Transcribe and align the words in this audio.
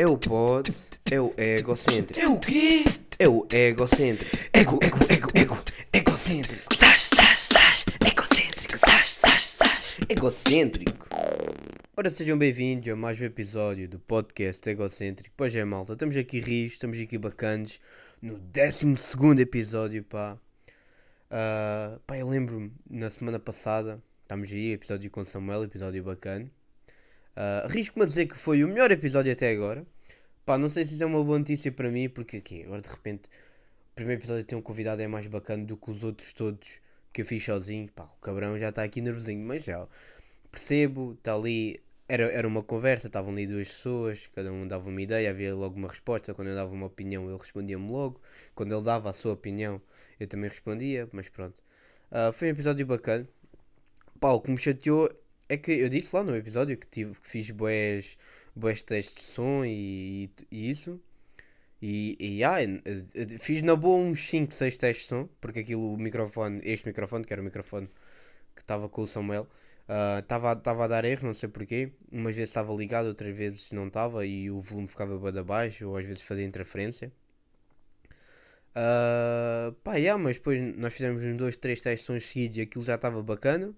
É 0.00 0.06
o 0.06 0.16
pod, 0.16 0.72
é 1.12 1.20
o 1.20 1.30
egocêntrico. 1.36 2.18
É 2.18 2.26
o 2.26 2.40
quê? 2.40 2.84
É 3.18 3.28
o 3.28 3.46
egocêntrico. 3.52 4.34
Ego, 4.50 4.78
ego, 4.82 4.96
ego, 5.12 5.28
ego, 5.34 5.62
egocêntrico. 5.92 6.74
Sás, 6.74 7.02
sás, 7.14 7.38
sás, 7.52 7.84
egocêntrico. 8.10 8.78
Sás, 8.78 9.06
sás, 9.08 9.42
sás. 9.42 9.98
Egocêntrico. 10.08 11.06
Ora, 11.94 12.10
sejam 12.10 12.38
bem-vindos 12.38 12.88
a 12.88 12.96
mais 12.96 13.20
um 13.20 13.26
episódio 13.26 13.86
do 13.86 13.98
podcast 13.98 14.66
Egocêntrico. 14.70 15.34
Pois 15.36 15.54
é, 15.54 15.66
malta, 15.66 15.92
estamos 15.92 16.16
aqui 16.16 16.40
rios, 16.40 16.72
estamos 16.72 16.98
aqui 16.98 17.18
bacanas 17.18 17.78
no 18.22 18.38
12 18.38 18.86
episódio, 19.38 20.02
pá. 20.04 20.38
Ah, 21.30 21.98
pá, 22.06 22.16
eu 22.16 22.26
lembro-me 22.26 22.72
na 22.88 23.10
semana 23.10 23.38
passada, 23.38 24.02
estamos 24.22 24.50
aí, 24.50 24.72
episódio 24.72 25.10
com 25.10 25.22
Samuel, 25.26 25.64
episódio 25.64 26.02
bacana. 26.02 26.50
Uh, 27.40 27.64
Arrisco-me 27.64 28.04
a 28.04 28.06
dizer 28.06 28.26
que 28.26 28.36
foi 28.36 28.62
o 28.62 28.68
melhor 28.68 28.90
episódio 28.90 29.32
até 29.32 29.50
agora. 29.50 29.86
Pá, 30.44 30.58
não 30.58 30.68
sei 30.68 30.84
se 30.84 30.92
isso 30.92 31.02
é 31.02 31.06
uma 31.06 31.24
boa 31.24 31.38
notícia 31.38 31.72
para 31.72 31.90
mim, 31.90 32.06
porque 32.06 32.36
aqui, 32.36 32.64
agora 32.64 32.82
de 32.82 32.90
repente, 32.90 33.30
o 33.92 33.94
primeiro 33.94 34.20
episódio 34.20 34.44
tem 34.44 34.58
um 34.58 34.60
convidado 34.60 35.00
é 35.00 35.06
mais 35.06 35.26
bacana 35.26 35.64
do 35.64 35.74
que 35.74 35.90
os 35.90 36.04
outros 36.04 36.34
todos 36.34 36.82
que 37.10 37.22
eu 37.22 37.24
fiz 37.24 37.42
sozinho. 37.42 37.90
Pá, 37.92 38.04
o 38.04 38.20
cabrão 38.20 38.58
já 38.58 38.68
está 38.68 38.82
aqui 38.82 39.00
nervosinho, 39.00 39.42
mas 39.42 39.64
já 39.64 39.88
percebo, 40.52 41.14
está 41.14 41.34
ali. 41.34 41.80
Era, 42.06 42.24
era 42.30 42.46
uma 42.46 42.62
conversa, 42.62 43.06
estavam 43.06 43.32
ali 43.32 43.46
duas 43.46 43.68
pessoas, 43.68 44.26
cada 44.26 44.52
um 44.52 44.66
dava 44.68 44.90
uma 44.90 45.00
ideia, 45.00 45.30
havia 45.30 45.54
logo 45.54 45.76
uma 45.76 45.88
resposta. 45.88 46.34
Quando 46.34 46.48
eu 46.48 46.54
dava 46.54 46.74
uma 46.74 46.86
opinião, 46.86 47.26
ele 47.26 47.38
respondia-me 47.38 47.90
logo. 47.90 48.20
Quando 48.54 48.74
ele 48.74 48.84
dava 48.84 49.08
a 49.08 49.12
sua 49.14 49.32
opinião, 49.32 49.80
eu 50.18 50.26
também 50.26 50.50
respondia, 50.50 51.08
mas 51.12 51.30
pronto. 51.30 51.62
Uh, 52.12 52.32
foi 52.32 52.48
um 52.48 52.50
episódio 52.50 52.84
bacana. 52.84 53.26
Pá, 54.20 54.30
o 54.32 54.40
que 54.42 54.50
me 54.50 54.58
chateou 54.58 55.08
é 55.50 55.56
que 55.56 55.72
eu 55.72 55.88
disse 55.88 56.14
lá 56.14 56.22
no 56.22 56.34
episódio 56.36 56.76
que, 56.78 56.86
tive, 56.86 57.12
que 57.20 57.26
fiz 57.26 57.50
boés, 57.50 58.16
boés 58.54 58.82
testes 58.82 59.16
de 59.16 59.22
som 59.22 59.64
e, 59.64 60.30
e 60.50 60.70
isso. 60.70 61.00
E, 61.82 62.16
e 62.20 62.44
ah, 62.44 62.58
fiz 63.40 63.62
na 63.62 63.74
boa 63.74 63.98
uns 63.98 64.20
5, 64.28 64.52
6 64.54 64.78
testes 64.78 65.04
de 65.04 65.08
som, 65.08 65.28
porque 65.40 65.60
aquilo, 65.60 65.92
o 65.94 65.96
microfone, 65.98 66.60
este 66.62 66.86
microfone, 66.86 67.24
que 67.24 67.32
era 67.32 67.42
o 67.42 67.44
microfone 67.44 67.88
que 68.54 68.62
estava 68.62 68.88
com 68.88 69.02
o 69.02 69.08
Samuel, 69.08 69.48
estava 70.20 70.52
uh, 70.54 70.82
a 70.82 70.88
dar 70.88 71.04
erro, 71.04 71.26
não 71.26 71.34
sei 71.34 71.48
porquê. 71.48 71.92
Umas 72.12 72.36
vezes 72.36 72.50
estava 72.50 72.72
ligado, 72.74 73.06
outras 73.06 73.36
vezes 73.36 73.72
não 73.72 73.88
estava 73.88 74.24
e 74.26 74.50
o 74.50 74.60
volume 74.60 74.88
ficava 74.88 75.18
bem 75.18 75.40
abaixo, 75.40 75.88
ou 75.88 75.96
às 75.96 76.06
vezes 76.06 76.22
fazia 76.22 76.44
interferência. 76.44 77.12
Uh, 78.70 79.72
pá, 79.82 79.96
yeah, 79.96 80.22
mas 80.22 80.36
depois 80.36 80.60
nós 80.76 80.94
fizemos 80.94 81.22
uns 81.24 81.36
2, 81.36 81.56
3 81.56 81.80
testes 81.80 82.00
de 82.02 82.06
sons 82.06 82.24
seguidos 82.24 82.58
e 82.58 82.60
aquilo 82.62 82.84
já 82.84 82.94
estava 82.94 83.22
bacana. 83.22 83.74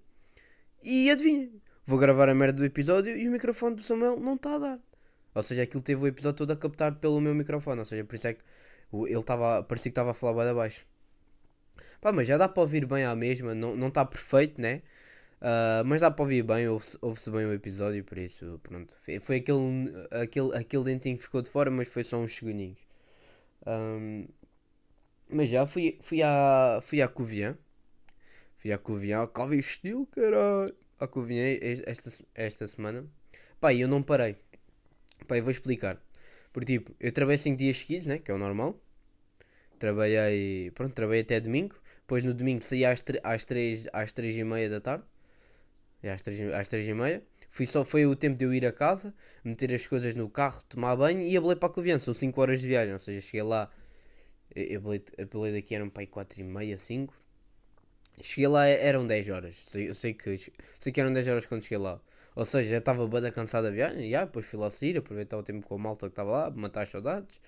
E 0.83 1.11
adivinha, 1.11 1.51
vou 1.87 1.99
gravar 1.99 2.29
a 2.29 2.35
merda 2.35 2.59
do 2.59 2.65
episódio 2.65 3.17
e 3.17 3.29
o 3.29 3.33
microfone 3.33 3.77
do 3.77 3.83
Samuel 3.83 4.19
não 4.19 4.35
está 4.35 4.55
a 4.57 4.59
dar. 4.59 4.81
Ou 5.35 5.43
seja, 5.43 5.63
aquilo 5.63 5.83
teve 5.83 6.03
o 6.05 6.07
episódio 6.07 6.39
todo 6.39 6.51
a 6.53 6.57
captar 6.57 6.95
pelo 6.97 7.21
meu 7.21 7.35
microfone. 7.35 7.81
Ou 7.81 7.87
seja, 7.87 8.05
por 8.05 8.15
isso 8.15 8.27
é 8.27 8.35
que 8.35 8.43
ele 8.93 9.19
estava. 9.19 9.63
parecia 9.63 9.91
que 9.91 9.93
estava 9.93 10.11
a 10.11 10.15
falar 10.15 10.43
bem 10.43 10.51
abaixo. 10.51 10.87
Pá, 12.01 12.13
mas 12.13 12.27
já 12.27 12.37
dá 12.37 12.49
para 12.49 12.63
ouvir 12.63 12.87
bem 12.87 13.05
à 13.05 13.15
mesma. 13.15 13.55
Não 13.55 13.89
está 13.89 14.05
perfeito, 14.05 14.61
né? 14.61 14.83
Uh, 15.41 15.85
mas 15.85 16.01
dá 16.01 16.11
para 16.11 16.23
ouvir 16.23 16.43
bem, 16.45 16.69
ouve-se 16.69 16.97
ouve 17.03 17.31
bem 17.33 17.47
o 17.47 17.53
episódio, 17.53 18.05
por 18.05 18.17
isso, 18.17 18.61
pronto. 18.63 18.97
Foi 19.21 19.37
aquele, 19.37 19.93
aquele, 20.13 20.57
aquele 20.57 20.85
dentinho 20.85 21.17
que 21.17 21.25
ficou 21.25 21.43
de 21.43 21.51
fora, 21.51 21.69
mas 21.71 21.89
foi 21.89 22.05
só 22.05 22.19
uns 22.19 22.33
segundinhos. 22.37 22.79
Um, 23.67 24.29
mas 25.29 25.49
já 25.49 25.67
fui, 25.67 25.99
fui 26.01 26.23
à, 26.23 26.81
fui 26.83 27.03
à 27.03 27.09
Covian. 27.09 27.57
Fui 28.63 28.71
à 28.71 28.79
Covian, 28.79 29.27
Covid 29.27 29.61
Steel, 29.61 30.07
caralho 30.07 30.73
eu 31.01 31.23
vim 31.23 31.37
esta, 31.85 32.25
esta 32.33 32.69
semana. 32.69 33.05
Pá, 33.61 33.75
eu 33.75 33.89
não 33.89 34.01
parei. 34.01 34.37
Pá, 35.27 35.37
eu 35.37 35.43
vou 35.43 35.51
explicar. 35.51 36.01
Porque 36.53 36.79
tipo, 36.79 36.95
eu 37.01 37.11
trabalhei 37.11 37.39
5 37.39 37.57
dias 37.57 37.79
seguidos, 37.79 38.07
né? 38.07 38.19
Que 38.21 38.31
é 38.31 38.35
o 38.35 38.39
normal. 38.39 38.81
Trabalhei. 39.81 40.71
Pronto, 40.77 40.95
trabalhei 40.95 41.23
até 41.23 41.41
domingo. 41.41 41.75
Depois 42.03 42.23
no 42.23 42.33
domingo 42.33 42.63
saí 42.63 42.85
às, 42.85 43.03
às 43.25 43.45
3 43.45 43.89
às 43.93 44.13
3 44.13 44.39
e 44.39 44.45
meia 44.45 44.71
da 44.71 44.81
tarde. 44.81 45.05
Às 46.05 46.23
3, 46.23 46.53
às 46.53 46.69
3 46.69 46.87
e 46.87 46.95
meia. 46.95 47.21
Fui 47.49 47.67
só, 47.67 47.85
foi 47.85 48.07
o 48.07 48.15
tempo 48.15 48.39
de 48.39 48.45
eu 48.45 48.55
ir 48.55 48.65
a 48.65 48.71
casa, 48.73 49.13
meter 49.43 49.75
as 49.75 49.89
coisas 49.89 50.15
no 50.15 50.31
carro, 50.31 50.63
tomar 50.69 50.95
banho 50.95 51.23
e 51.23 51.37
abelei 51.37 51.57
para 51.57 51.69
a 51.69 51.73
Covian. 51.73 51.99
São 51.99 52.15
5 52.15 52.41
horas 52.41 52.61
de 52.61 52.69
viagem. 52.69 52.93
Ou 52.93 53.01
seja, 53.01 53.21
cheguei 53.21 53.43
lá. 53.43 53.69
Eu 54.55 54.79
abelei 54.79 55.53
daqui 55.53 55.75
eram 55.75 55.91
para 55.91 56.05
aí 56.05 56.07
4 56.07 56.41
e 56.41 56.45
meia, 56.45 56.79
5. 56.79 57.22
Cheguei 58.21 58.49
lá, 58.49 58.67
eram 58.67 59.07
10 59.07 59.31
horas. 59.31 59.57
Sei, 59.57 59.93
sei, 59.95 60.15
que, 60.15 60.37
sei 60.79 60.93
que 60.93 61.01
eram 61.01 61.13
10 61.13 61.29
horas 61.29 61.47
quando 61.47 61.63
cheguei 61.63 61.79
lá. 61.79 62.01
Ou 62.35 62.45
seja, 62.45 62.77
estava 62.79 63.07
bada 63.07 63.31
cansada 63.31 63.69
da 63.69 63.75
viagem. 63.75 64.13
E, 64.13 64.19
depois 64.19 64.47
fui 64.47 64.59
lá 64.59 64.71
sair, 64.71 64.97
aproveitar 64.97 65.39
o 65.39 65.43
tempo 65.43 65.67
com 65.67 65.75
a 65.75 65.79
malta 65.79 66.07
que 66.07 66.13
estava 66.13 66.31
lá, 66.31 66.51
matar 66.51 66.83
as 66.83 66.89
saudades. 66.91 67.41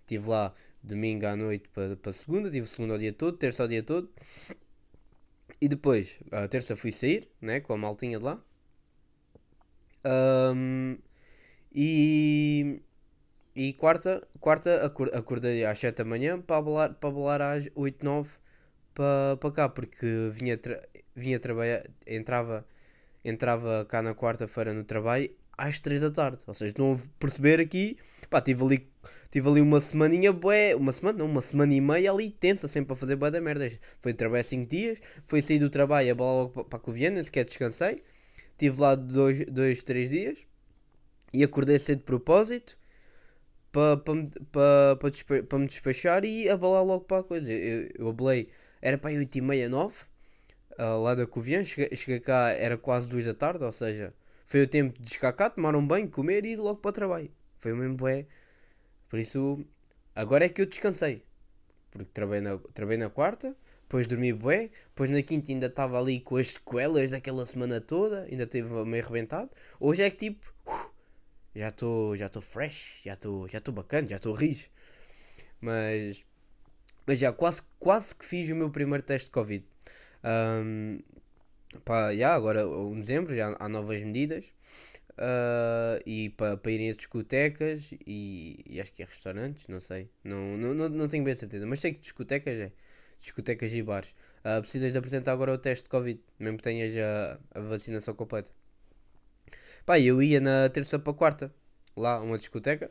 Estive 0.00 0.28
lá 0.28 0.52
domingo 0.82 1.26
à 1.26 1.36
noite 1.36 1.68
para, 1.70 1.96
para 1.96 2.12
segunda, 2.12 2.50
tive 2.50 2.66
segunda 2.66 2.94
o 2.94 2.98
dia 2.98 3.12
todo, 3.12 3.36
terça 3.36 3.64
o 3.64 3.68
dia 3.68 3.82
todo. 3.82 4.10
E 5.60 5.68
depois, 5.68 6.20
a 6.30 6.46
terça 6.48 6.76
fui 6.76 6.92
sair, 6.92 7.28
né, 7.40 7.60
com 7.60 7.72
a 7.72 7.76
maltinha 7.76 8.18
de 8.18 8.24
lá. 8.24 8.40
Um, 10.04 10.98
e, 11.74 12.80
e 13.54 13.72
quarta, 13.74 14.26
quarta 14.40 14.86
acordei 15.14 15.64
às 15.64 15.78
7 15.78 15.96
da 15.98 16.04
manhã 16.04 16.40
para 16.40 16.62
balar, 16.62 16.94
para 16.94 17.10
balar 17.10 17.42
às 17.42 17.68
8, 17.74 18.04
9 18.04 18.38
para, 18.96 19.52
cá, 19.52 19.68
porque 19.68 20.30
vinha, 20.32 20.56
tra 20.56 20.80
vinha 21.14 21.38
trabalhar, 21.38 21.84
entrava, 22.06 22.66
entrava 23.24 23.84
cá 23.84 24.02
na 24.02 24.14
quarta-feira 24.14 24.72
no 24.72 24.84
trabalho 24.84 25.30
às 25.56 25.80
3 25.80 26.00
da 26.00 26.10
tarde. 26.10 26.42
Ou 26.46 26.54
seja, 26.54 26.74
não 26.78 26.98
perceber 27.18 27.60
aqui, 27.60 27.98
pá, 28.30 28.40
tive 28.40 28.64
ali, 28.64 28.88
tive 29.30 29.48
ali 29.48 29.60
uma 29.60 29.80
semaninha, 29.80 30.32
bué, 30.32 30.74
uma 30.74 30.92
semana, 30.92 31.18
não, 31.18 31.26
uma 31.26 31.42
semana 31.42 31.74
e 31.74 31.80
meia 31.80 32.10
ali 32.10 32.30
tensa, 32.30 32.66
sempre 32.68 32.92
a 32.94 32.96
fazer 32.96 33.16
bué 33.16 33.30
da 33.30 33.40
merda. 33.40 33.68
Foi 34.00 34.14
trabalhar 34.14 34.44
5 34.44 34.66
dias, 34.66 35.00
foi 35.26 35.42
sair 35.42 35.58
do 35.58 35.70
trabalho, 35.70 36.10
a 36.12 36.14
bola 36.14 36.42
logo 36.44 36.64
para 36.64 36.78
a 36.78 36.80
Coviana, 36.80 37.22
sequer 37.22 37.44
descansei. 37.44 38.02
Tive 38.58 38.80
lá 38.80 38.94
2, 38.94 39.82
3 39.82 40.10
dias 40.10 40.46
e 41.32 41.44
acordei 41.44 41.78
cedo 41.78 41.98
de 41.98 42.04
propósito 42.04 42.78
para 43.72 43.98
pa, 43.98 44.12
pa, 44.52 44.96
pa, 44.96 45.42
pa, 45.48 45.58
me 45.58 45.66
despachar 45.66 46.24
e 46.24 46.48
abalar 46.48 46.84
logo 46.84 47.04
para 47.04 47.18
a 47.18 47.22
coisa. 47.24 47.52
Eu, 47.52 47.90
eu 47.98 48.08
era 48.80 48.98
para 48.98 49.10
aí 49.10 49.18
8 49.18 49.38
e 49.38 49.40
meia, 49.40 49.68
9, 49.68 50.04
uh, 50.78 51.02
lá 51.02 51.14
da 51.14 51.26
Covian, 51.26 51.64
cheguei, 51.64 51.94
cheguei, 51.96 52.20
cá, 52.20 52.50
era 52.50 52.76
quase 52.76 53.08
2 53.08 53.24
da 53.24 53.34
tarde, 53.34 53.64
ou 53.64 53.72
seja, 53.72 54.12
foi 54.44 54.62
o 54.62 54.68
tempo 54.68 54.98
de 54.98 55.02
descacar, 55.02 55.50
tomar 55.50 55.74
um 55.74 55.86
banho, 55.86 56.08
comer 56.08 56.44
e 56.44 56.52
ir 56.52 56.56
logo 56.56 56.80
para 56.80 56.88
o 56.90 56.92
trabalho. 56.92 57.30
Foi 57.58 57.72
o 57.72 57.76
mesmo 57.76 57.96
bué. 57.96 58.26
Por 59.08 59.18
isso, 59.18 59.64
agora 60.14 60.44
é 60.44 60.48
que 60.48 60.62
eu 60.62 60.66
descansei. 60.66 61.24
Porque 61.90 62.10
trabalhei 62.12 62.42
na, 62.42 62.58
trabalhei 62.74 62.98
na 62.98 63.10
quarta, 63.10 63.56
depois 63.82 64.06
dormi 64.06 64.32
bué, 64.32 64.70
depois 64.88 65.10
na 65.10 65.22
quinta 65.22 65.50
ainda 65.50 65.66
estava 65.66 65.98
ali 65.98 66.20
com 66.20 66.36
as 66.36 66.48
sequelas 66.48 67.10
daquela 67.10 67.44
semana 67.44 67.80
toda, 67.80 68.24
ainda 68.24 68.44
esteve 68.44 68.72
meio 68.84 69.02
arrebentado. 69.02 69.50
Hoje 69.80 70.02
é 70.02 70.10
que 70.10 70.30
tipo, 70.30 70.52
uh, 70.66 70.90
já 71.54 71.68
estou 71.68 72.16
já 72.16 72.28
fresh, 72.28 73.02
já 73.04 73.14
estou 73.14 73.48
já 73.48 73.60
bacana, 73.72 74.06
já 74.06 74.16
estou 74.16 74.32
rijo. 74.32 74.68
Mas 75.60 76.24
mas 77.06 77.18
já 77.18 77.32
quase, 77.32 77.62
quase 77.78 78.14
que 78.14 78.24
fiz 78.24 78.50
o 78.50 78.56
meu 78.56 78.70
primeiro 78.70 79.02
teste 79.02 79.28
de 79.28 79.32
Covid. 79.32 79.64
Um, 80.24 81.00
pá, 81.84 82.14
já, 82.14 82.34
agora, 82.34 82.62
em 82.62 83.00
dezembro, 83.00 83.34
já 83.34 83.56
há 83.58 83.68
novas 83.68 84.02
medidas. 84.02 84.52
Uh, 85.18 85.96
e 86.04 86.28
para 86.30 86.58
pa 86.58 86.70
irem 86.70 86.90
a 86.90 86.94
discotecas 86.94 87.92
e, 88.06 88.62
e, 88.66 88.78
acho 88.80 88.92
que 88.92 89.02
é 89.02 89.06
restaurantes, 89.06 89.66
não 89.66 89.80
sei. 89.80 90.10
Não, 90.22 90.58
não, 90.58 90.74
não, 90.74 90.88
não 90.90 91.08
tenho 91.08 91.24
bem 91.24 91.34
certeza. 91.34 91.66
Mas 91.66 91.80
sei 91.80 91.92
que 91.94 92.00
discotecas 92.00 92.58
é. 92.58 92.72
Discotecas 93.18 93.72
e 93.74 93.82
bares. 93.82 94.14
Uh, 94.44 94.60
precisas 94.60 94.92
de 94.92 94.98
apresentar 94.98 95.32
agora 95.32 95.52
o 95.52 95.58
teste 95.58 95.84
de 95.84 95.90
Covid, 95.90 96.20
mesmo 96.38 96.58
que 96.58 96.62
tenhas 96.64 96.94
a, 96.98 97.38
a 97.54 97.60
vacinação 97.60 98.14
completa. 98.14 98.50
Pá, 99.86 99.98
eu 99.98 100.22
ia 100.22 100.40
na 100.40 100.68
terça 100.68 100.98
para 100.98 101.14
quarta, 101.14 101.54
lá, 101.96 102.20
uma 102.20 102.36
discoteca. 102.36 102.90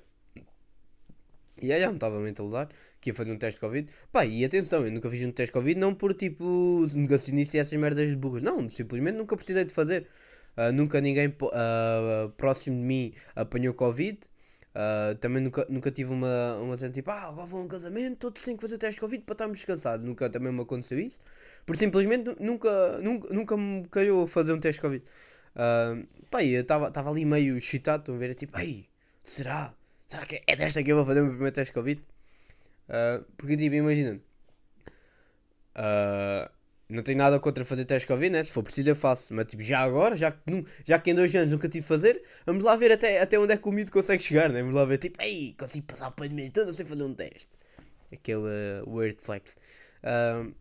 E 1.65 1.73
aí 1.73 1.87
me 1.87 1.95
estava 1.95 2.17
a 2.17 2.19
mentalizar 2.19 2.69
que 3.01 3.09
ia 3.09 3.13
fazer 3.13 3.31
um 3.31 3.37
teste 3.37 3.59
de 3.59 3.61
Covid. 3.61 3.91
Pá, 4.11 4.25
e 4.25 4.45
atenção, 4.45 4.85
eu 4.85 4.91
nunca 4.91 5.09
fiz 5.09 5.23
um 5.23 5.31
teste 5.31 5.51
de 5.51 5.53
Covid, 5.53 5.79
não 5.79 5.93
por 5.93 6.13
tipo 6.13 6.85
negacionista 6.95 7.57
e 7.57 7.59
essas 7.59 7.79
merdas 7.79 8.09
de 8.09 8.15
burros. 8.15 8.41
Não, 8.41 8.69
simplesmente 8.69 9.15
nunca 9.17 9.35
precisei 9.35 9.65
de 9.65 9.73
fazer. 9.73 10.07
Uh, 10.57 10.71
nunca 10.71 11.01
ninguém 11.01 11.27
uh, 11.27 12.29
próximo 12.37 12.77
de 12.77 12.83
mim 12.83 13.13
apanhou 13.35 13.73
Covid. 13.73 14.19
Uh, 14.75 15.15
também 15.15 15.41
nunca, 15.41 15.65
nunca 15.69 15.89
tive 15.89 16.11
uma, 16.11 16.57
uma 16.57 16.75
cena 16.75 16.91
tipo, 16.91 17.09
ah, 17.09 17.29
agora 17.29 17.45
vou 17.47 17.61
a 17.61 17.63
um 17.63 17.67
casamento, 17.67 18.17
todos 18.17 18.43
têm 18.43 18.57
que 18.57 18.61
fazer 18.61 18.77
teste 18.77 18.95
de 18.95 19.01
Covid 19.01 19.23
para 19.23 19.33
estarmos 19.33 19.57
descansados. 19.57 20.05
Nunca 20.05 20.29
também 20.29 20.51
me 20.51 20.61
aconteceu 20.61 20.99
isso. 20.99 21.21
Por 21.65 21.77
simplesmente 21.77 22.35
nunca, 22.39 22.97
nunca, 23.01 23.33
nunca 23.33 23.57
me 23.57 23.87
calhou 23.87 24.27
fazer 24.27 24.53
um 24.53 24.59
teste 24.59 24.81
de 24.81 24.87
Covid. 24.87 25.03
Uh, 25.55 26.05
pá, 26.29 26.43
eu 26.43 26.61
estava 26.61 27.09
ali 27.09 27.23
meio 27.23 27.57
excitado, 27.57 28.01
estão 28.01 28.15
a 28.15 28.17
ver, 28.17 28.35
tipo, 28.35 28.51
ai, 28.57 28.85
será? 29.23 29.73
Será 30.07 30.25
que 30.25 30.41
é 30.47 30.55
desta 30.55 30.83
que 30.83 30.91
eu 30.91 30.97
vou 30.97 31.05
fazer 31.05 31.21
o 31.21 31.23
meu 31.23 31.33
primeiro 31.33 31.55
teste 31.55 31.71
de 31.73 31.79
Covid? 31.79 32.01
Uh, 32.89 33.25
porque 33.37 33.57
tipo, 33.57 33.75
imagina. 33.75 34.19
Uh, 35.75 36.49
não 36.87 37.01
tenho 37.01 37.17
nada 37.17 37.39
contra 37.39 37.65
fazer 37.65 37.85
teste 37.85 38.07
Covid, 38.07 38.29
né? 38.29 38.43
Se 38.43 38.51
for 38.51 38.63
preciso 38.63 38.89
eu 38.91 38.95
faço. 38.95 39.33
Mas 39.33 39.45
tipo, 39.47 39.63
já 39.63 39.79
agora, 39.79 40.15
já 40.15 40.31
que, 40.31 40.39
nu- 40.51 40.65
já 40.85 40.99
que 40.99 41.11
em 41.11 41.15
dois 41.15 41.35
anos 41.35 41.51
nunca 41.51 41.67
tive 41.67 41.81
de 41.81 41.87
fazer, 41.87 42.21
vamos 42.45 42.63
lá 42.63 42.75
ver 42.75 42.91
até, 42.91 43.19
até 43.21 43.39
onde 43.39 43.53
é 43.53 43.57
que 43.57 43.67
o 43.67 43.71
miúdo 43.71 43.91
consegue 43.91 44.21
chegar, 44.23 44.49
né? 44.51 44.61
Vamos 44.61 44.75
lá 44.75 44.85
ver, 44.85 44.97
tipo, 44.99 45.21
ei, 45.21 45.55
consigo 45.57 45.87
passar 45.87 46.07
a 46.07 46.11
pandemia 46.11 46.51
toda 46.51 46.71
sem 46.73 46.85
fazer 46.85 47.03
um 47.03 47.13
teste. 47.13 47.57
Aquele 48.13 48.41
uh, 48.83 48.89
weird 48.95 49.19
flex. 49.21 49.57
Ahm, 50.03 50.53